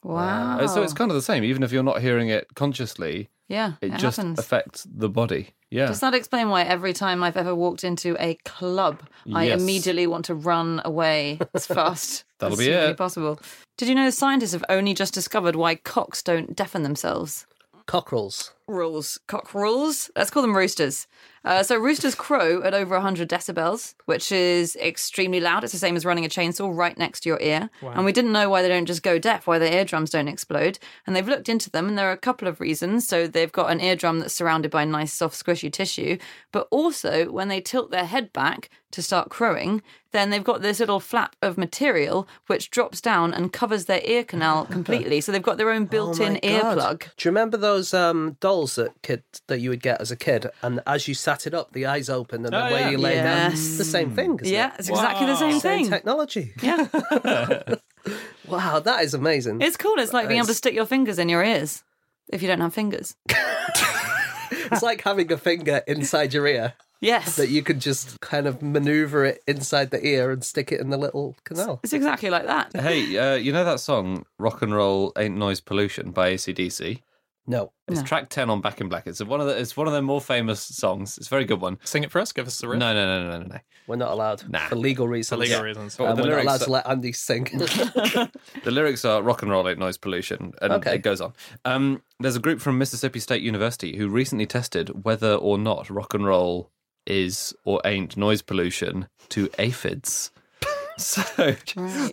[0.03, 0.59] Wow.
[0.59, 1.43] Uh, So it's kind of the same.
[1.43, 4.39] Even if you're not hearing it consciously, yeah, it, it, just happens.
[4.39, 5.49] affects the body.
[5.71, 5.87] Yeah.
[5.87, 9.01] Does that explain why every time I've ever walked into a club,
[9.33, 12.97] I immediately want to run away as fast That'll as be it.
[12.97, 13.39] possible?
[13.77, 17.45] Did you know scientists have only just discovered why cocks don't deafen themselves?
[17.89, 18.53] Cockerels.
[18.67, 20.11] rules, cock rules.
[20.15, 21.07] Let's call them roosters.
[21.43, 25.63] Uh, so roosters crow at over 100 decibels, which is extremely loud.
[25.63, 27.69] It's the same as running a chainsaw right next to your ear.
[27.95, 30.77] And we didn't know why they don't just go deaf, why their eardrums don't explode.
[31.07, 33.07] And they've looked into them, and there are a couple of reasons.
[33.07, 36.17] So they've got an eardrum that's surrounded by nice, soft, squishy tissue.
[36.51, 40.79] But also, when they tilt their head back to start crowing, then they've got this
[40.79, 45.21] little flap of material which drops down and covers their ear canal completely.
[45.21, 46.99] so they've got their own built-in Oh earplug.
[46.99, 50.47] Do you remember those um, dolls that kid that you would get as a kid?
[50.63, 52.89] And as you sat it up, the eyes opened, and the Oh, way yeah.
[52.89, 53.53] you lay down, Yes.
[53.59, 54.39] it's the same thing.
[54.41, 54.79] Isn't Yeah, it?
[54.79, 55.59] it's exactly the same Wow.
[55.59, 55.89] Same thing.
[55.89, 56.53] technology.
[56.61, 56.87] Yeah.
[58.47, 59.61] Wow, that is amazing.
[59.61, 59.93] It's cool.
[59.99, 61.83] It's like being able to stick your fingers in your ears
[62.29, 63.15] if you don't have fingers.
[64.51, 67.37] It's like having a finger inside your ear Yes.
[67.37, 70.89] that you could just kind of maneuver it inside the ear and stick it in
[70.89, 71.79] the little canal.
[71.83, 72.75] It's exactly like that.
[72.75, 77.01] hey, uh, you know that song "Rock and Roll Ain't Noise Pollution" by ACDC?
[77.47, 77.71] No.
[77.87, 78.05] It's No.
[78.05, 79.07] track ten on Back in Black.
[79.07, 81.17] It's one of the it's one of their more famous songs.
[81.17, 81.79] It's a very good one.
[81.83, 82.31] Sing it for us.
[82.31, 82.77] Give us the riff.
[82.79, 83.59] No, no, no, no, no, no.
[83.87, 84.67] We're not allowed Nah.
[84.67, 85.29] for legal reasons.
[85.29, 85.63] For legal Yeah.
[85.63, 85.99] reasons.
[85.99, 87.45] Um, the we're not lyrics allowed are- to let Andy sing.
[88.63, 90.95] The lyrics are "Rock and Roll Ain't Noise Pollution," and Okay.
[90.95, 91.33] it goes on.
[91.65, 96.13] Um, there's a group from Mississippi State University who recently tested whether or not rock
[96.13, 96.69] and roll
[97.09, 100.31] is or ain't noise pollution to aphids.
[100.97, 101.23] So,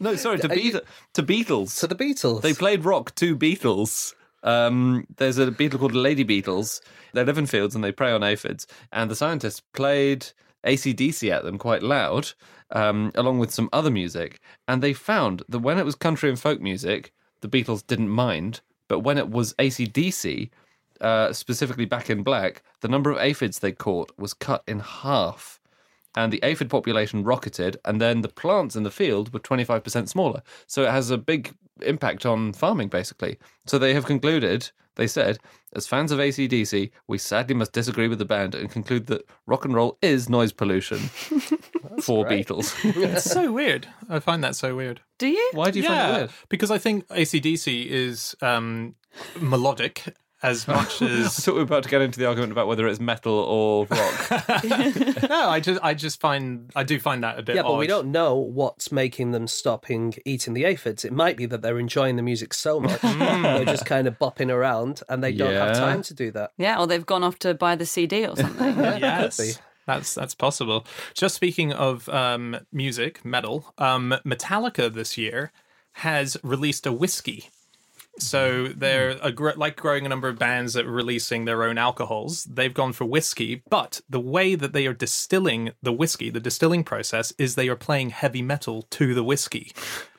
[0.00, 0.80] no, sorry, to, Are you-
[1.14, 1.80] to Beatles.
[1.80, 2.42] to the Beatles.
[2.42, 4.14] They played rock to beetles.
[4.44, 6.80] Um, there's a beetle called Lady Beetles.
[7.12, 8.64] They live in fields and they prey on aphids.
[8.92, 10.28] And the scientists played
[10.64, 12.30] ACDC at them quite loud,
[12.70, 14.38] um, along with some other music.
[14.68, 18.60] And they found that when it was country and folk music, the beetles didn't mind.
[18.86, 20.48] But when it was ACDC,
[21.00, 25.60] uh, specifically Back in Black, the number of aphids they caught was cut in half
[26.16, 30.42] and the aphid population rocketed, and then the plants in the field were 25% smaller.
[30.66, 33.38] So it has a big impact on farming, basically.
[33.66, 35.38] So they have concluded, they said,
[35.74, 39.66] as fans of ACDC, we sadly must disagree with the band and conclude that rock
[39.66, 40.98] and roll is noise pollution
[42.00, 42.38] for great.
[42.38, 42.74] beetles.
[42.84, 43.86] It's so weird.
[44.08, 45.02] I find that so weird.
[45.18, 45.50] Do you?
[45.52, 46.30] Why do you find it weird?
[46.48, 48.94] because I think ACDC is um,
[49.38, 50.14] melodic
[50.46, 52.86] as much I as thought we were about to get into the argument about whether
[52.86, 54.30] it's metal or rock.
[55.28, 55.48] no.
[55.48, 57.56] I just I just find I do find that a bit.
[57.56, 61.04] yeah, but we don't know what's making them stopping eating the aphids.
[61.04, 64.50] It might be that they're enjoying the music so much they're just kind of bopping
[64.52, 66.52] around and they don't have time to do that.
[66.56, 68.76] Yeah, or they've gone off to buy the CD or something.
[68.78, 69.58] yes.
[69.86, 70.84] That's that's possible.
[71.14, 75.52] Just speaking of um, music, metal, um, Metallica this year
[75.92, 77.48] has released a whiskey.
[78.18, 81.76] So they're a gr- like growing a number of bands that are releasing their own
[81.78, 82.44] alcohols.
[82.44, 86.82] They've gone for whiskey, but the way that they are distilling the whiskey, the distilling
[86.84, 89.72] process, is they are playing heavy metal to the whiskey.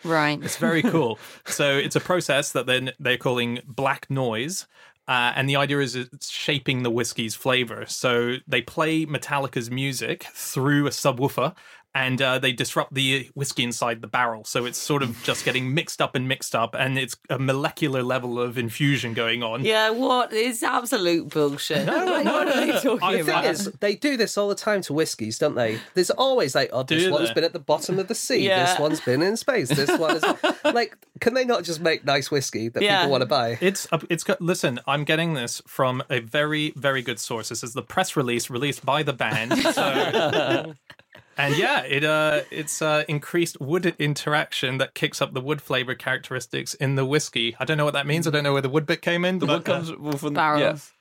[0.03, 0.39] right.
[0.43, 1.17] It's very cool.
[1.45, 4.67] so it's a process that then they're calling black noise.
[5.09, 7.85] Uh, and the idea is it's shaping the whiskey's flavor.
[7.87, 11.55] So they play Metallica's music through a subwoofer
[11.97, 14.43] and uh, they disrupt the whiskey inside the barrel.
[14.43, 18.03] So it's sort of just getting mixed up and mixed up, and it's a molecular
[18.03, 19.65] level of infusion going on.
[19.65, 20.31] Yeah, what?
[20.31, 21.87] It's absolute bullshit.
[21.87, 23.45] what are they talking I The thing about?
[23.45, 25.79] is, they do this all the time to whiskies, don't they?
[25.95, 27.33] There's always like, oh, this Do one's they?
[27.35, 28.45] been at the bottom of the sea.
[28.45, 28.65] Yeah.
[28.65, 29.69] This one's been in space.
[29.69, 30.23] This one is
[30.65, 32.99] like, can they not just make nice whiskey that Yeah.
[33.01, 33.57] people want to buy?
[33.59, 34.79] It's a- it's listen.
[34.85, 37.49] I'm getting this from a very very good source.
[37.49, 39.57] This is the press release released by the band.
[39.57, 40.73] So
[41.37, 45.93] And yeah, it uh, it's uh, increased wood interaction that kicks up the wood flavor
[45.95, 47.55] characteristics in the whiskey.
[47.59, 48.27] I don't know what that means.
[48.27, 49.39] I don't know where the wood bit came in.
[49.39, 50.91] The but, wood comes well, from Barrels.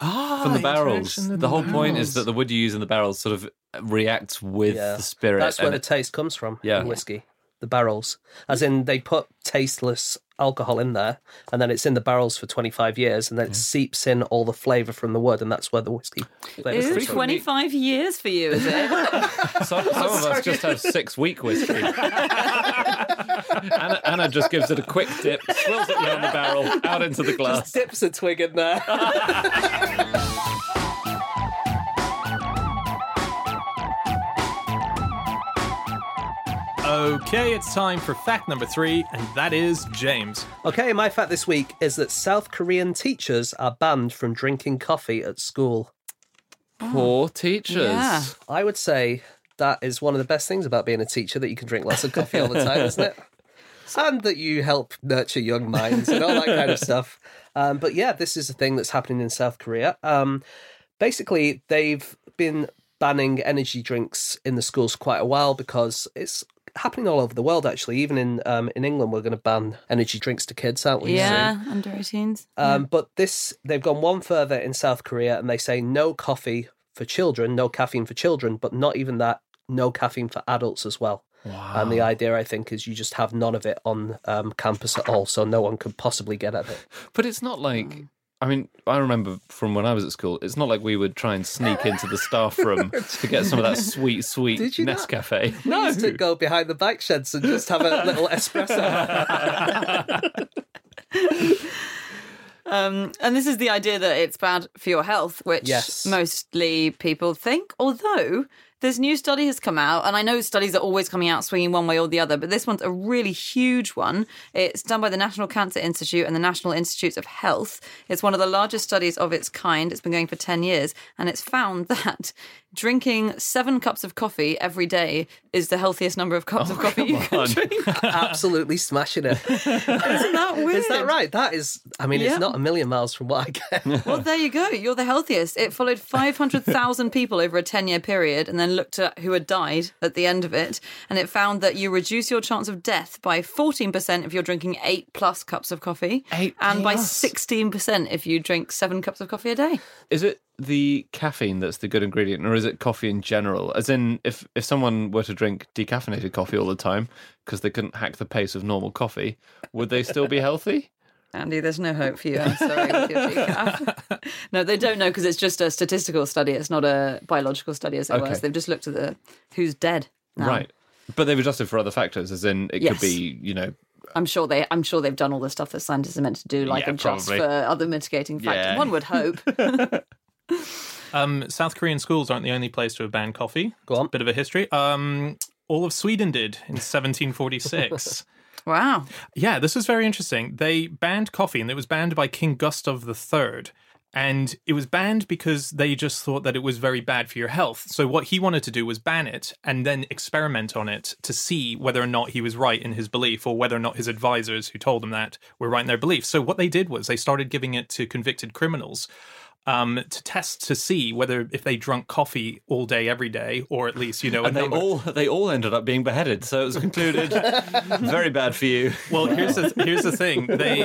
[0.00, 0.96] ah, from the barrels.
[1.16, 3.34] interaction in The whole point is that the wood you use in the barrels sort
[3.34, 3.48] of
[3.80, 4.96] reacts with Yeah.
[4.96, 5.40] the spirit.
[5.40, 6.80] That's where and the taste comes from Yeah.
[6.80, 7.22] in whiskey.
[7.64, 8.18] The barrels.
[8.46, 8.66] As mm.
[8.66, 11.16] in, they put tasteless alcohol in there,
[11.50, 13.56] and then it's in the barrels for 25 years, and then it mm.
[13.56, 16.90] seeps in all the flavour from the wood, and that's where the whiskey flavour Is
[16.90, 17.14] comes from.
[17.14, 18.90] 25 years for you, is it?
[19.64, 21.72] some, some of us just have six week whiskey.
[23.72, 27.22] Anna, Anna just gives it a quick dip, swirls it around the barrel, out into
[27.22, 27.72] the glass.
[27.72, 28.84] Dips a twig in there.
[37.04, 40.46] Okay, it's time for fact number three, and that is James.
[40.64, 45.22] okay, my fact this week is that South Korean teachers are banned from drinking coffee
[45.22, 45.92] at school.
[46.78, 47.76] Poor teachers.
[47.76, 48.22] Yeah.
[48.48, 49.22] I would say
[49.58, 51.84] that is one of the best things about being a teacher that you can drink
[51.84, 53.18] lots of coffee all the time, isn't it?
[53.98, 57.20] And that you help nurture young minds and all that kind of stuff.
[57.54, 59.98] Um, but yeah, this is a thing that's happening in South Korea.
[60.02, 60.42] Um,
[60.98, 66.44] basically, they've been banning energy drinks in the schools quite a while because it's
[66.76, 67.66] happening all over the world.
[67.66, 71.02] Actually, even in um, in England, we're going to ban energy drinks to kids, aren't
[71.02, 71.10] we?
[71.10, 71.16] soon?
[71.16, 72.46] yeah, under 18s.
[72.56, 76.68] Um, But this, they've gone one further in South Korea and they say no coffee
[76.94, 81.00] for children, no caffeine for children, but not even that, no caffeine for adults as
[81.00, 81.24] well.
[81.44, 81.74] Wow.
[81.76, 84.96] And the idea, I think, is you just have none of it on um, campus
[84.96, 86.86] at all, so no one could possibly get at it.
[87.12, 88.06] But it's not like.
[88.44, 91.16] I mean, I remember from when I was at school, it's not like we would
[91.16, 94.76] try and sneak into the staff room to get some of that sweet, sweet Did
[94.76, 94.98] you not?
[94.98, 95.64] Nescafe.
[95.64, 98.84] We used to go behind the bike sheds and just have a little espresso.
[102.66, 106.04] Um, and this is the idea that it's bad for your health, which Yes.
[106.06, 107.72] mostly people think.
[107.78, 108.46] Although
[108.84, 111.72] this new study has come out, and I know studies are always coming out swinging
[111.72, 114.26] one way or the other, but this one's a really huge one.
[114.52, 117.80] It's done by the National Cancer Institute and the National Institutes of Health.
[118.10, 119.90] It's one of the largest studies of its kind.
[119.90, 122.34] It's been going for 10 years, and it's found that
[122.74, 126.80] drinking seven cups of coffee every day is the healthiest number of cups oh, of
[126.80, 127.46] coffee you can on.
[127.46, 127.72] drink.
[128.02, 129.38] Absolutely smashing it.
[129.48, 130.74] Isn't that weird?
[130.84, 131.30] Is that right?
[131.30, 132.32] That is, I mean, Yeah.
[132.32, 134.04] it's not a million miles from what I get.
[134.04, 134.68] Well, there you go.
[134.70, 135.56] You're the healthiest.
[135.56, 139.46] It followed 500,000 people over a 10 year period and then looked at who had
[139.46, 140.80] died at the end of it.
[141.08, 144.76] And it found that you reduce your chance of death by 14% if you're drinking
[144.82, 146.24] eight plus cups of coffee.
[146.32, 149.80] Eight And by 16% if you drink seven cups of coffee a day.
[150.10, 153.72] Is it the caffeine that's the good ingredient, or is it coffee in general?
[153.74, 157.08] As in, if if someone were to drink decaffeinated coffee all the time
[157.44, 159.36] because they couldn't hack the pace of normal coffee,
[159.72, 160.90] would they still be healthy?
[161.34, 162.38] Andy, there's no hope for you.
[162.38, 164.20] I'm sorry with your
[164.52, 166.52] no, they don't know because it's just a statistical study.
[166.52, 168.30] It's not a biological study, as it Okay.
[168.30, 168.40] was.
[168.40, 169.16] They've just looked at the
[169.54, 170.06] who's dead.
[170.36, 170.46] now.
[170.46, 170.72] Right.
[171.16, 172.92] But they've adjusted for other factors, as in it Yes.
[172.92, 173.74] could be, you know,
[174.16, 174.64] I'm sure they.
[174.70, 176.92] I'm sure they've done all the stuff that scientists are meant to do, like Yeah,
[176.92, 177.44] adjust probably.
[177.44, 178.64] for other mitigating factors.
[178.64, 178.78] Yeah.
[178.78, 179.38] One would hope.
[181.12, 183.72] Um, South Korean schools aren't the only place to have banned coffee.
[183.86, 184.08] Go on.
[184.08, 184.68] Bit of a history.
[184.72, 185.36] Um,
[185.68, 188.24] all of Sweden did in 1746.
[188.66, 189.06] Wow.
[189.34, 190.56] Yeah, this was very interesting.
[190.56, 193.64] They banned coffee, and it was banned by King Gustav III.
[194.16, 197.48] And it was banned because they just thought that it was very bad for your
[197.48, 197.86] health.
[197.88, 201.32] So, what he wanted to do was ban it and then experiment on it to
[201.32, 204.06] see whether or not he was right in his belief or whether or not his
[204.06, 206.24] advisors who told him that were right in their belief.
[206.24, 209.08] So, what they did was they started giving it to convicted criminals
[209.66, 213.88] um, to test to see whether if they drunk coffee all day, every day, or
[213.88, 216.44] at least, you know, and they number- all they all ended up being beheaded.
[216.44, 217.30] So it was concluded
[218.00, 218.92] very bad for you.
[219.10, 220.46] Well, here's the here's the thing.
[220.46, 220.80] They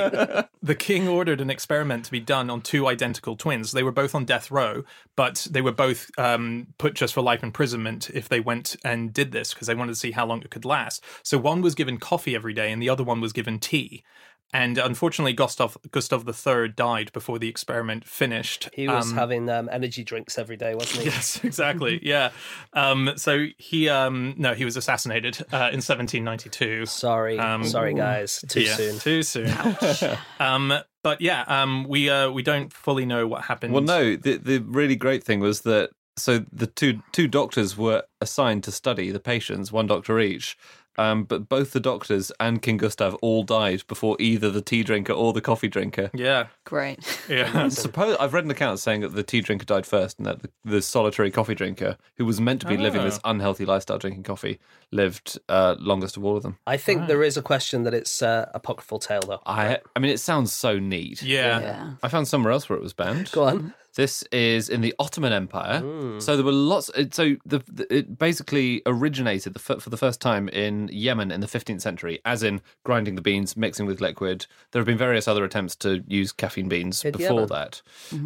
[0.61, 3.71] the king ordered an experiment to be done on two identical twins.
[3.71, 4.83] They were both on death row,
[5.15, 9.31] but they were both um, put just for life imprisonment if they went and did
[9.31, 11.03] this because they wanted to see how long it could last.
[11.23, 14.03] So one was given coffee every day, and the other one was given tea.
[14.51, 18.67] And unfortunately, Gustav Gustav III died before the experiment finished.
[18.73, 21.09] He was Um, having um, energy drinks every day, wasn't he?
[21.09, 21.99] Yes, exactly.
[22.03, 22.31] Yeah.
[22.73, 26.85] Um, so he, um, no, he was assassinated uh, in 1792.
[26.87, 28.43] Sorry, Um, sorry, guys.
[28.47, 28.99] Too Yeah, soon.
[28.99, 29.53] Too soon.
[30.39, 33.73] um, but yeah, um, we uh, we don't fully know what happened.
[33.73, 38.03] Well, no, the the really great thing was that so the two two doctors were
[38.19, 40.57] assigned to study the patients, one doctor each.
[40.99, 45.13] Um, but both the doctors and King Gustav all died before either the tea drinker
[45.13, 46.47] or the coffee drinker Yeah.
[46.65, 46.99] Great.
[47.29, 47.69] Yeah.
[47.69, 50.49] Suppose I've read an account saying that the tea drinker died first, and that the,
[50.65, 53.29] the solitary coffee drinker, who was meant to be living this Oh.
[53.31, 54.59] unhealthy lifestyle drinking coffee,
[54.91, 56.57] lived uh, longest of all of them.
[56.67, 59.41] I think there is a question that it's uh, apocryphal tale, though.
[59.45, 61.21] I, I mean, it sounds so neat.
[61.21, 61.59] Yeah.
[61.59, 61.91] Yeah.
[62.03, 63.31] I found somewhere else where it was banned.
[63.31, 63.73] Go on.
[63.99, 65.81] This is in the Ottoman Empire.
[66.21, 66.89] So there were lots.
[67.11, 71.47] So the, the it basically originated the, for the first time in Yemen in the
[71.47, 74.45] 15th century, as in grinding the beans, mixing with liquid.
[74.71, 77.47] There have been various other attempts to use caffeine beans In before Yemen?
[77.49, 77.81] that,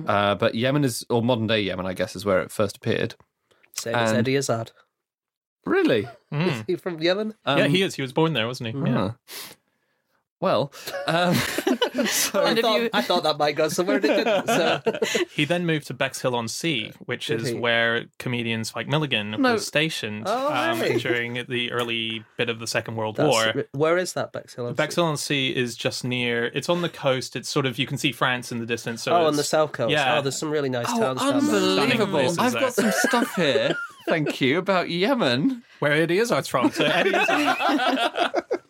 [0.08, 3.16] uh, but Yemen is, or modern day Yemen, I guess, is where it first appeared.
[3.74, 4.74] Same as Eddie Izzard.
[5.66, 6.08] Really?
[6.32, 6.48] Mm.
[6.52, 7.34] Is he from Yemen?
[7.46, 7.96] Um, yeah, he is.
[7.96, 8.80] He was born there, wasn't he?
[8.80, 9.12] Yeah.
[9.12, 9.16] ah.
[10.40, 10.72] Well,
[11.08, 11.36] um,
[12.08, 14.48] so I thought, you- I thought that might go somewhere and it didn't.
[14.54, 15.26] So.
[15.36, 17.54] He then moved to Bexhill on Sea, which Did is he?
[17.56, 19.54] where comedians like Milligan No.
[19.54, 21.00] was stationed Oh, um, really?
[21.00, 23.66] during the early bit of the Second World That's- War.
[23.72, 24.66] Where is that, Bexhill?
[24.68, 24.76] on Sea?
[24.76, 26.46] Bexhill on Sea is just near.
[26.54, 27.36] It's on the coast.
[27.36, 29.04] It's sort of you can see France in the distance.
[29.04, 29.92] So oh, on the south coast.
[29.92, 30.18] Yeah.
[30.18, 31.56] Oh, there's some really nice oh, towns down there.
[31.56, 32.36] unbelievable!
[32.40, 32.62] I've there.
[32.62, 33.76] got some stuff here.
[34.08, 35.64] Thank you about Yemen.
[35.80, 36.72] where Eddie Izzard's from.
[36.72, 38.44] So Eddie Izzard.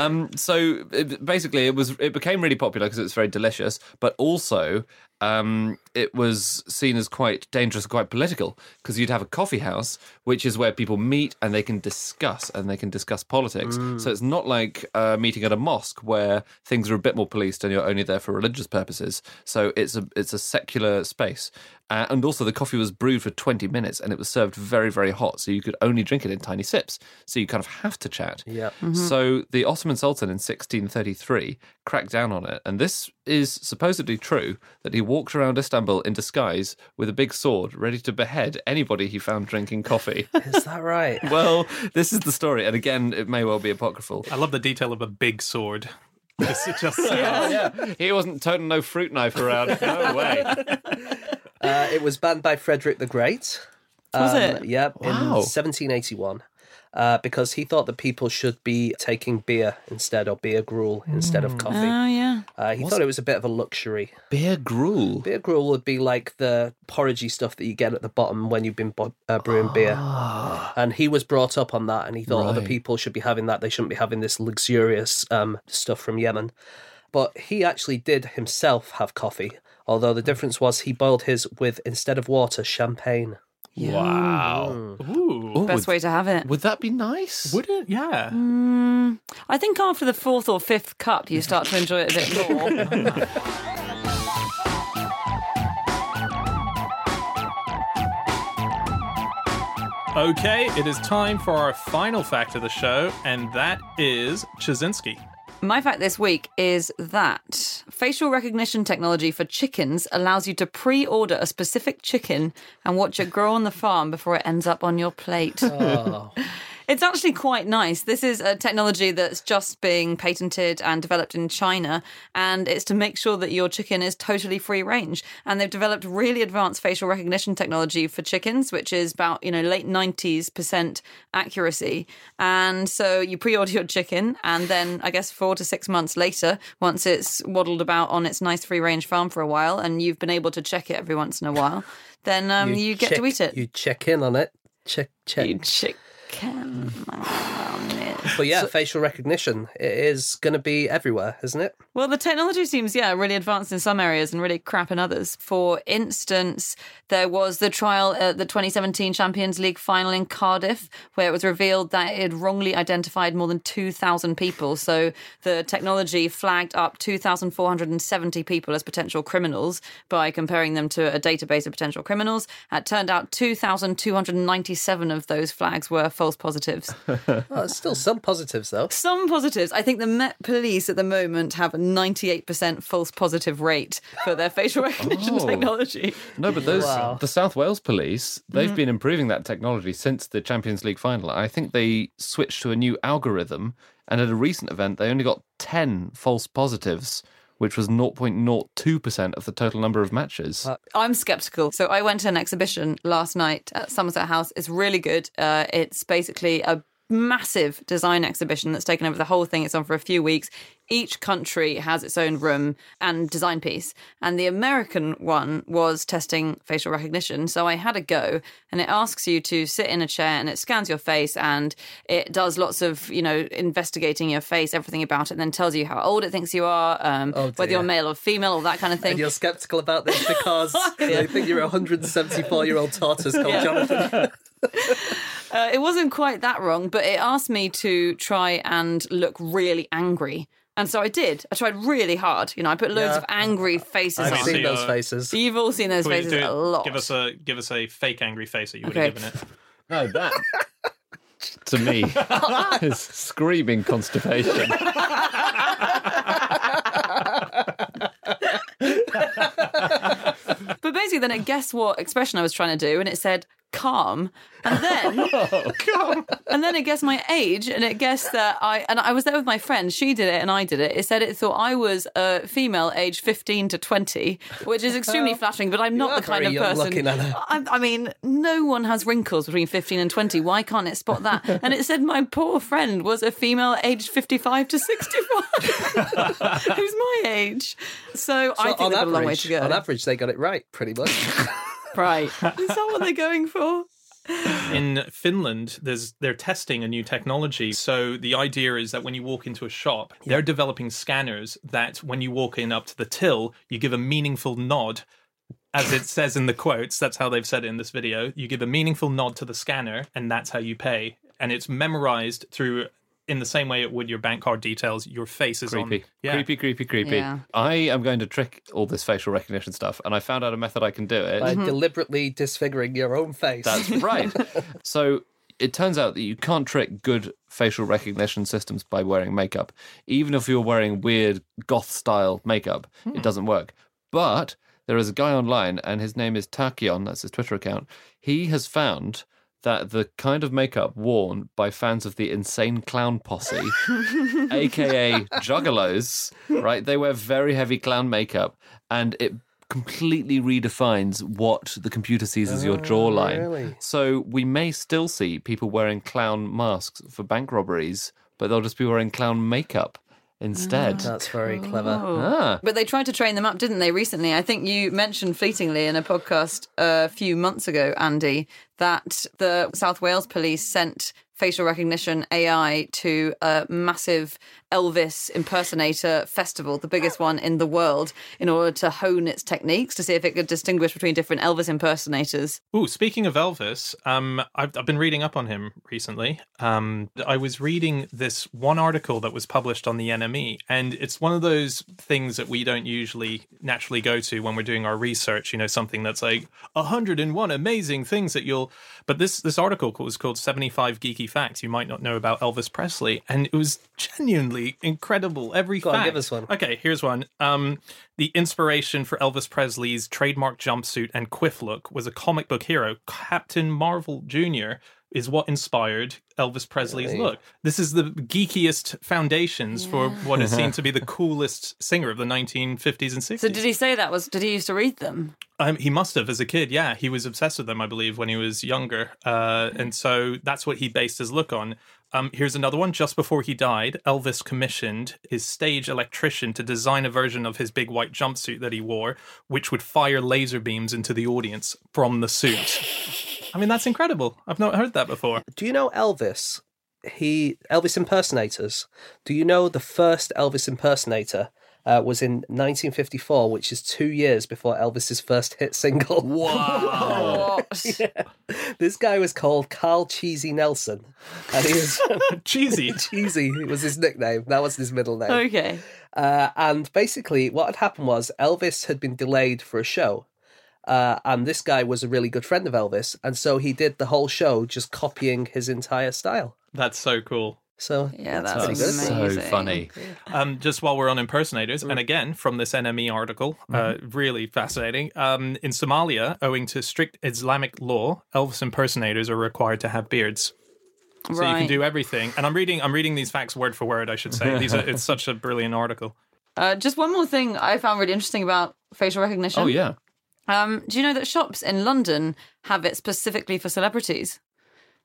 [0.00, 4.14] Um, so it, basically, it was it became really popular because it's very delicious, but
[4.18, 4.84] also
[5.20, 9.98] um, it was seen as quite dangerous, quite political, because you'd have a coffee house,
[10.24, 13.76] which is where people meet and they can discuss and they can discuss politics.
[13.98, 17.26] So it's not like uh, meeting at a mosque where things are a bit more
[17.26, 19.22] policed and you're only there for religious purposes.
[19.44, 21.50] So it's a it's a secular space.
[21.90, 24.92] Uh, and also, the coffee was brewed for 20 minutes and it was served very,
[24.92, 25.40] very hot.
[25.40, 27.00] So you could only drink it in tiny sips.
[27.26, 28.44] So you kind of have to chat.
[28.46, 28.70] Yeah.
[28.94, 34.56] So the Ottoman Sultan in 1633 cracked down on it, and this is supposedly true
[34.82, 39.06] that he walked around Istanbul in disguise with a big sword, ready to behead anybody
[39.08, 40.26] he found drinking coffee.
[40.34, 41.18] Is that right?
[41.30, 44.24] well, this is the story, and again, it may well be apocryphal.
[44.30, 45.88] I love the detail of a big sword.
[46.40, 47.10] Just, it just sounds-
[47.52, 49.76] yeah, he wasn't toting no fruit knife around.
[49.82, 50.42] No way.
[51.60, 53.60] Uh, it was banned by Frederick the Great.
[54.14, 54.64] Was Um, it?
[54.64, 55.34] Yep, in Wow.
[55.42, 56.42] 1781.
[56.92, 61.44] Uh, because he thought that people should be taking beer instead, or beer gruel instead
[61.44, 61.76] of coffee.
[61.76, 62.42] Oh, yeah.
[62.58, 64.10] Uh, he thought it was a bit of a luxury.
[64.28, 65.20] Beer gruel.
[65.20, 68.64] Beer gruel would be like the porridgey stuff that you get at the bottom when
[68.64, 69.96] you've been bo- uh, brewing beer.
[70.76, 73.46] And he was brought up on that, and he thought other people should be having
[73.46, 73.60] that.
[73.60, 76.50] They shouldn't be having this luxurious um, stuff from Yemen.
[77.12, 79.52] But he actually did himself have coffee,
[79.86, 83.36] although the difference was he boiled his with, instead of water, champagne.
[83.76, 84.72] Wow.
[84.72, 85.52] Ooh.
[85.58, 86.46] Ooh, Best would, way to have it.
[86.46, 87.52] would that be nice?
[87.52, 87.88] Would it?
[87.88, 88.30] Yeah.
[88.30, 92.16] Mm, I think after the fourth or fifth cup, you start to enjoy it a
[92.16, 92.50] bit
[93.16, 93.26] more.
[100.16, 105.16] Okay, it is time for our final fact of the show, and that is Ptaszynski.
[105.62, 111.04] My fact this week is that facial recognition technology for chickens allows you to pre
[111.04, 114.82] order a specific chicken and watch it grow on the farm before it ends up
[114.82, 115.62] on your plate.
[115.62, 116.32] Oh,
[116.90, 118.02] It's actually quite nice.
[118.02, 122.02] This is a technology that's just being patented and developed in China,
[122.34, 125.22] and it's to make sure that your chicken is totally free range.
[125.46, 129.60] And they've developed really advanced facial recognition technology for chickens, which is about you know
[129.60, 131.00] late nineties percent
[131.32, 132.08] accuracy.
[132.40, 136.58] And so you pre-order your chicken, and then I guess four to six months later,
[136.80, 140.18] once it's waddled about on its nice free range farm for a while, and you've
[140.18, 141.84] been able to check it every once in a while,
[142.24, 143.56] then um, you, get check- to eat it.
[143.56, 144.50] You check in on it.
[144.86, 145.46] Check, check.
[145.46, 146.00] You chicken.
[146.42, 148.16] On it.
[148.36, 151.74] But yeah, facial recognition it is going to be everywhere, isn't it?
[151.94, 155.36] Well, the technology seems, yeah, really advanced in some areas and really crap in others.
[155.40, 156.76] For instance,
[157.08, 161.44] there was the trial at the 2017 Champions League final in Cardiff, where it was
[161.44, 164.76] revealed that it had wrongly identified more than 2,000 people.
[164.76, 165.12] So
[165.42, 171.66] the technology flagged up 2,470 people as potential criminals by comparing them to a database
[171.66, 172.46] of potential criminals.
[172.70, 176.94] It turned out 2,297 of those flags were false positives.
[177.48, 178.88] There's still some positives though.
[178.90, 179.72] Some positives.
[179.72, 184.34] I think the Met Police at the moment have a 98% false positive rate for
[184.34, 185.46] their facial recognition Oh.
[185.46, 186.12] technology.
[186.36, 187.16] No, but those Wow.
[187.18, 188.76] the South Wales police, they've Mm-hmm.
[188.76, 191.30] been improving that technology since the Champions League final.
[191.30, 193.72] I think they switched to a new algorithm
[194.06, 197.22] and at a recent event they only got 10 false positives,
[197.60, 200.66] which was 0.02% of the total number of matches.
[200.94, 201.70] I'm skeptical.
[201.72, 204.50] So I went to an exhibition last night at Somerset House.
[204.56, 205.28] It's really good.
[205.36, 209.64] Uh, it's basically a massive design exhibition that's taken over the whole thing.
[209.64, 210.48] It's on for a few weeks.
[210.90, 213.94] Each country has its own room and design piece.
[214.20, 217.46] And the American one was testing facial recognition.
[217.48, 218.40] So I had a go
[218.72, 221.74] and it asks you to sit in a chair and it scans your face and
[222.06, 225.76] it does lots of, you know, investigating your face, everything about it, and then tells
[225.76, 228.62] you how old it thinks you are, um, Oh, whether you're male or female, or
[228.62, 229.12] that kind of thing.
[229.12, 233.62] And you're skeptical about this because they think you're a 174 year old tortoise called
[233.62, 234.30] Jonathan.
[235.52, 239.88] Uh, it wasn't quite that wrong, but it asked me to try and look really
[239.90, 240.48] angry.
[240.80, 241.44] And so I did.
[241.52, 242.54] I tried really hard.
[242.56, 243.18] You know, I put loads Yeah.
[243.18, 244.44] of angry faces I've on.
[244.44, 245.32] seen those faces.
[245.34, 246.44] You've all seen those Will you faces do it?
[246.44, 246.84] a lot.
[246.84, 249.06] Give us a give us a fake angry face that you would Okay.
[249.06, 249.34] have given it.
[249.90, 250.32] No, that
[251.66, 252.04] to me
[252.86, 254.68] is screaming constipation.
[260.82, 263.46] But basically, then it guessed what expression I was trying to do, and it said
[263.72, 264.30] calm.
[264.62, 269.00] And then, oh, and then it guessed my age, and it guessed that I and
[269.00, 269.90] I was there with my friend.
[269.90, 270.94] She did it, and I did it.
[270.94, 275.32] It said it thought I was a female, aged fifteen to twenty, which is extremely
[275.40, 275.70] flattering.
[275.70, 277.08] But I'm not the kind of person.
[277.08, 280.40] I, I mean, no one has wrinkles between fifteen and twenty.
[280.40, 281.48] Why can't it spot that?
[281.62, 285.64] And it said my poor friend was a female, aged fifty-five to sixty-five,
[286.76, 287.78] who's my age.
[288.14, 289.62] So, I think they've got a long way to go.
[289.62, 291.10] On average, they got it right, pretty much.
[291.96, 292.24] Right.
[292.58, 293.84] Is that what they're going for?
[294.72, 297.72] in Finland, there's they're testing a new technology.
[297.72, 301.98] So the idea is that when you walk into a shop, they're developing scanners that
[301.98, 305.02] when you walk in up to the till, you give a meaningful nod.
[305.72, 308.32] As it says in the quotes, that's how they've said it in this video.
[308.36, 311.18] You give a meaningful nod to the scanner, and that's how you pay.
[311.38, 312.86] And it's memorized through,
[313.28, 315.06] in the same way it would your bank card details.
[315.06, 316.02] Your face is Creepy.
[316.02, 316.08] on.
[316.22, 316.32] Yeah.
[316.32, 317.16] Creepy, creepy, creepy.
[317.16, 317.40] Yeah.
[317.54, 320.56] I am going to trick all this facial recognition stuff, and I found out a
[320.56, 321.40] method I can do it.
[321.40, 321.64] By mm-hmm.
[321.64, 323.64] deliberately disfiguring your own face.
[323.64, 324.32] That's right.
[324.82, 325.22] so
[325.60, 329.72] it turns out that you can't trick good facial recognition systems by wearing makeup.
[330.06, 333.20] Even if you're wearing weird goth style makeup, it hmm.
[333.20, 333.74] doesn't work.
[334.10, 334.56] But
[334.86, 337.86] there is a guy online, and his name is Takion, that's his Twitter account.
[338.18, 339.24] He has found
[339.62, 343.56] that the kind of makeup worn by fans of the Insane Clown Posse,
[344.50, 346.84] aka Juggalos, right?
[346.84, 348.56] They wear very heavy clown makeup,
[348.90, 349.34] and it
[349.68, 353.38] completely redefines what the computer sees as your oh, jawline.
[353.38, 353.76] really?
[353.78, 358.78] So we may still see people wearing clown masks for bank robberies, but they'll just
[358.78, 359.98] be wearing clown makeup
[360.40, 361.00] instead.
[361.00, 362.00] That's very clever.
[362.02, 364.34] Ah, But they tried to train them up, didn't they, recently?
[364.34, 369.70] I think you mentioned fleetingly in a podcast a few months ago, Andy, that the
[369.74, 374.38] South Wales police sent facial recognition AI to a massive
[374.70, 379.94] Elvis impersonator festival, the biggest one in the world, in order to hone its techniques
[379.96, 382.60] to see if it could distinguish between different Elvis impersonators.
[382.76, 386.40] Ooh, speaking of Elvis, um, I've, I've been reading up on him recently.
[386.60, 391.22] Um, I was reading this one article that was published on the NME, and it's
[391.22, 394.96] one of those things that we don't usually naturally go to when we're doing our
[394.96, 395.54] research.
[395.54, 398.70] You know, something that's like 101 amazing things that you'll.
[399.06, 402.72] But this this article was called 75 Geeky Facts You Might Not Know About Elvis
[402.72, 405.54] Presley, and it was genuinely incredible.
[405.54, 406.06] Every Go on, fact.
[406.06, 406.46] give us one.
[406.50, 407.24] Okay, here's one.
[407.38, 407.78] Um,
[408.18, 412.96] the inspiration for Elvis Presley's trademark jumpsuit and quiff look was a comic book hero,
[413.06, 414.74] Captain Marvel Jr.
[415.12, 417.18] Is what inspired Elvis Presley's Really?
[417.18, 417.38] look.
[417.64, 422.16] This is the geekiest foundations for what is seen to be the coolest singer of
[422.16, 423.40] the 1950s and 60s.
[423.40, 424.28] So did he say that was?
[424.28, 425.34] Did he used to read them?
[425.58, 426.70] Um, he must have as a kid.
[426.70, 430.36] Yeah, he was obsessed with them, I believe, when he was younger, uh, and so
[430.42, 431.74] that's what he based his look on.
[432.12, 432.92] Um, here's another one.
[432.92, 437.70] Just before he died, Elvis commissioned his stage electrician to design a version of his
[437.70, 439.16] big white jumpsuit that he wore,
[439.48, 442.82] which would fire laser beams into the audience from the suit.
[443.54, 444.38] I mean, that's incredible.
[444.46, 445.42] I've not heard that before.
[445.56, 446.60] Do you know Elvis?
[447.02, 448.86] He Elvis impersonators.
[449.24, 451.50] Do you know the first Elvis impersonator
[451.86, 456.20] uh, was in 1954, which is two years before Elvis's first hit single.
[456.30, 457.70] What?
[458.78, 461.04] This guy was called Carl Cheesy Nelson,
[461.52, 462.00] and he was
[462.44, 462.92] Cheesy.
[462.92, 463.50] Cheesy.
[463.64, 464.44] Was his nickname?
[464.46, 465.30] That was his middle name.
[465.30, 465.78] Okay.
[466.14, 470.26] Uh, and basically, what had happened was Elvis had been delayed for a show.
[470.86, 473.16] Uh, and this guy was a really good friend of Elvis.
[473.22, 476.56] And so he did the whole show just copying his entire style.
[476.72, 477.60] That's so cool.
[477.80, 478.92] So Yeah, that's pretty good.
[478.92, 479.90] so funny.
[480.26, 485.10] Um, just while we're on impersonators, and again from this NME article, uh, really fascinating.
[485.16, 490.52] Um, in Somalia, owing to strict Islamic law, Elvis impersonators are required to have beards.
[491.28, 492.32] So you can do everything.
[492.36, 494.10] And I'm reading, I'm reading these facts word for word.
[494.10, 494.80] I should say these are.
[494.86, 496.16] It's such a brilliant article.
[496.56, 499.62] Uh, just one more thing I found really interesting about facial recognition.
[499.62, 499.94] Oh yeah.
[500.50, 502.34] Um, do you know that shops in London
[502.64, 504.40] have it specifically for celebrities?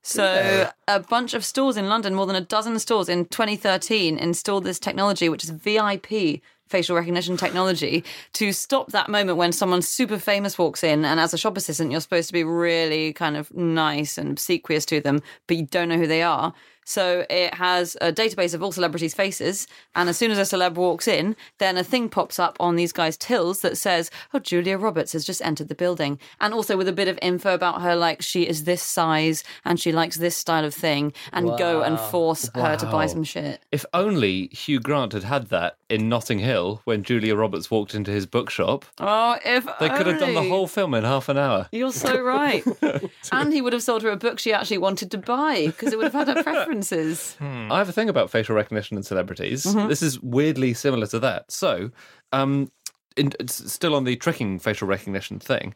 [0.02, 4.64] So, a bunch of stores in London, more than a dozen stores in 2013, installed
[4.64, 10.18] this technology, which is VIP facial recognition technology, to stop that moment when someone super
[10.18, 11.06] famous walks in.
[11.06, 14.86] And as a shop assistant, you're supposed to be really kind of nice and obsequious
[14.88, 16.54] to them, but you don't know who they are.
[16.86, 20.76] So it has a database of all celebrities' faces, and as soon as a celeb
[20.76, 24.78] walks in, then a thing pops up on these guys' tills that says, "Oh, Julia
[24.78, 27.96] Roberts has just entered the building," and also with a bit of info about her,
[27.96, 31.96] like she is this size and she likes this style of thing, and go and
[31.96, 32.02] Wow.
[32.12, 33.62] force her to buy some shit.
[33.72, 38.12] If only Hugh Grant had had that in Notting Hill when Julia Roberts walked into
[38.12, 38.86] his bookshop.
[39.00, 41.68] Oh, if They could have done the whole film in half an hour.
[41.72, 42.64] You're so right.
[43.32, 45.98] and he would have sold her a book she actually wanted to buy because it
[45.98, 46.44] would have had her
[46.84, 47.38] preferences.
[47.72, 49.64] I have a thing about facial recognition and celebrities.
[49.88, 51.52] This is weirdly similar to that.
[51.52, 51.92] So,
[52.32, 52.72] um,
[53.18, 55.74] in, it's still on the tricking facial recognition thing,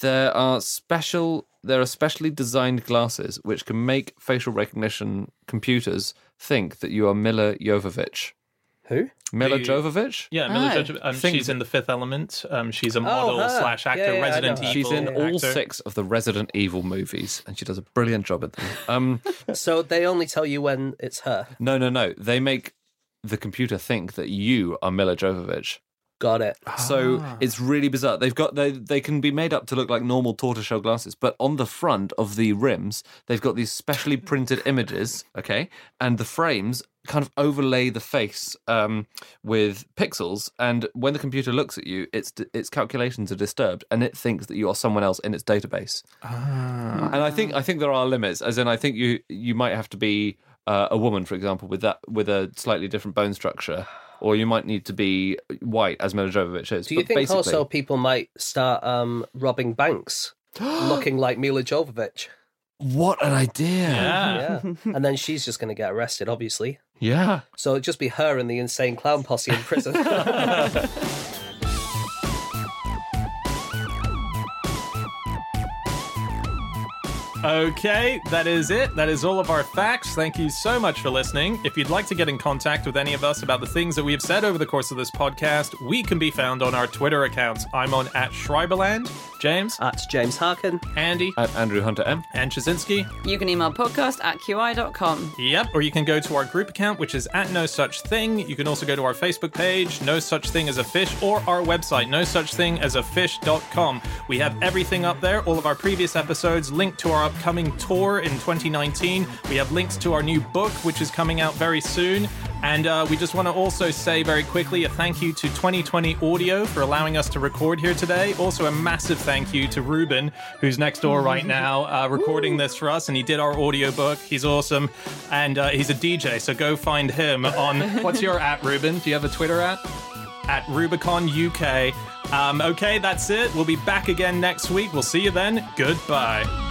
[0.00, 6.80] there are special there are specially designed glasses which can make facial recognition computers think
[6.80, 8.32] that you are Milla Jovovich.
[8.86, 9.10] Who?
[9.32, 10.26] Milla The- Jovovich?
[10.30, 10.82] Yeah, Milla Oh.
[10.82, 12.44] Jovovich, um, she's in The Fifth Element.
[12.50, 13.48] Um, she's a model her.
[13.48, 14.58] slash actor, Yeah, yeah, Resident.
[14.58, 15.52] Evil She's in all actor.
[15.52, 18.66] six of the Resident Evil movies, and she does a brilliant job at them.
[18.88, 19.20] Um,
[19.54, 21.46] So they only tell you when it's her.
[21.58, 22.12] no, no, no.
[22.18, 22.74] They make
[23.22, 25.78] the computer think that you are Milla Jovovich.
[26.22, 26.56] Got it.
[26.78, 27.36] So Ah.
[27.40, 28.16] it's really bizarre.
[28.16, 31.34] They've got they they can be made up to look like normal tortoiseshell glasses, but
[31.40, 35.24] on the front of the rims, they've got these specially printed images.
[35.36, 35.68] Okay,
[36.00, 39.06] and the frames kind of overlay the face um,
[39.42, 40.48] with pixels.
[40.60, 44.46] And when the computer looks at you, its its calculations are disturbed, and it thinks
[44.46, 46.04] that you are someone else in its database.
[46.22, 47.10] Ah.
[47.12, 48.40] And I think I think there are limits.
[48.40, 51.66] As in, I think you you might have to be uh, a woman, for example,
[51.66, 53.86] with that with a slightly different bone structure.
[54.22, 56.86] Or you might need to be white, as Milla Jovovich is.
[56.86, 61.62] Do you But think basically- also people might start um, robbing banks looking like Milla
[61.64, 62.28] Jovovich?
[62.78, 63.88] What an idea!
[63.88, 64.60] Yeah.
[64.64, 64.74] Yeah.
[64.94, 66.78] and then she's just going to get arrested, obviously.
[67.00, 67.40] Yeah.
[67.56, 69.92] So it'd just be her and the insane clown posse in prison.
[77.44, 78.94] Okay, that is it.
[78.94, 80.14] That is all of our facts.
[80.14, 81.58] Thank you so much for listening.
[81.64, 84.04] If you'd like to get in contact with any of us about the things that
[84.04, 86.86] we have said over the course of this podcast, we can be found on our
[86.86, 87.66] Twitter accounts.
[87.74, 90.78] I'm on at Schreiberland, James, At James Harkin.
[90.94, 92.22] Andy, At Andrew Hunter M.
[92.32, 93.10] and Ptaszynski.
[93.26, 95.34] You can email podcast at qi.com.
[95.36, 98.38] Yep, or you can go to our group account, which is at No Such Thing.
[98.48, 101.38] You can also go to our Facebook page, No Such Thing as a Fish, or
[101.48, 104.00] our website, No Such Thing as a Fish.com.
[104.28, 108.20] We have everything up there, all of our previous episodes, linked to our upcoming tour
[108.20, 109.26] in 2019.
[109.48, 112.28] We have links to our new book, which is coming out very soon.
[112.62, 116.16] And uh, we just want to also say very quickly a thank you to 2020
[116.22, 118.34] Audio for allowing us to record here today.
[118.34, 120.30] Also, a massive thank you to Ruben,
[120.60, 123.08] who's next door right now, uh, recording this for us.
[123.08, 124.18] And he did our audiobook.
[124.18, 124.90] He's awesome.
[125.30, 126.40] And uh, he's a DJ.
[126.40, 128.98] So go find him on what's your at, Ruben?
[128.98, 129.78] Do you have a Twitter at?
[130.44, 131.94] At Rubicon UK.
[132.32, 133.52] Um, okay, that's it.
[133.54, 134.92] We'll be back again next week.
[134.92, 135.66] We'll see you then.
[135.76, 136.70] Goodbye.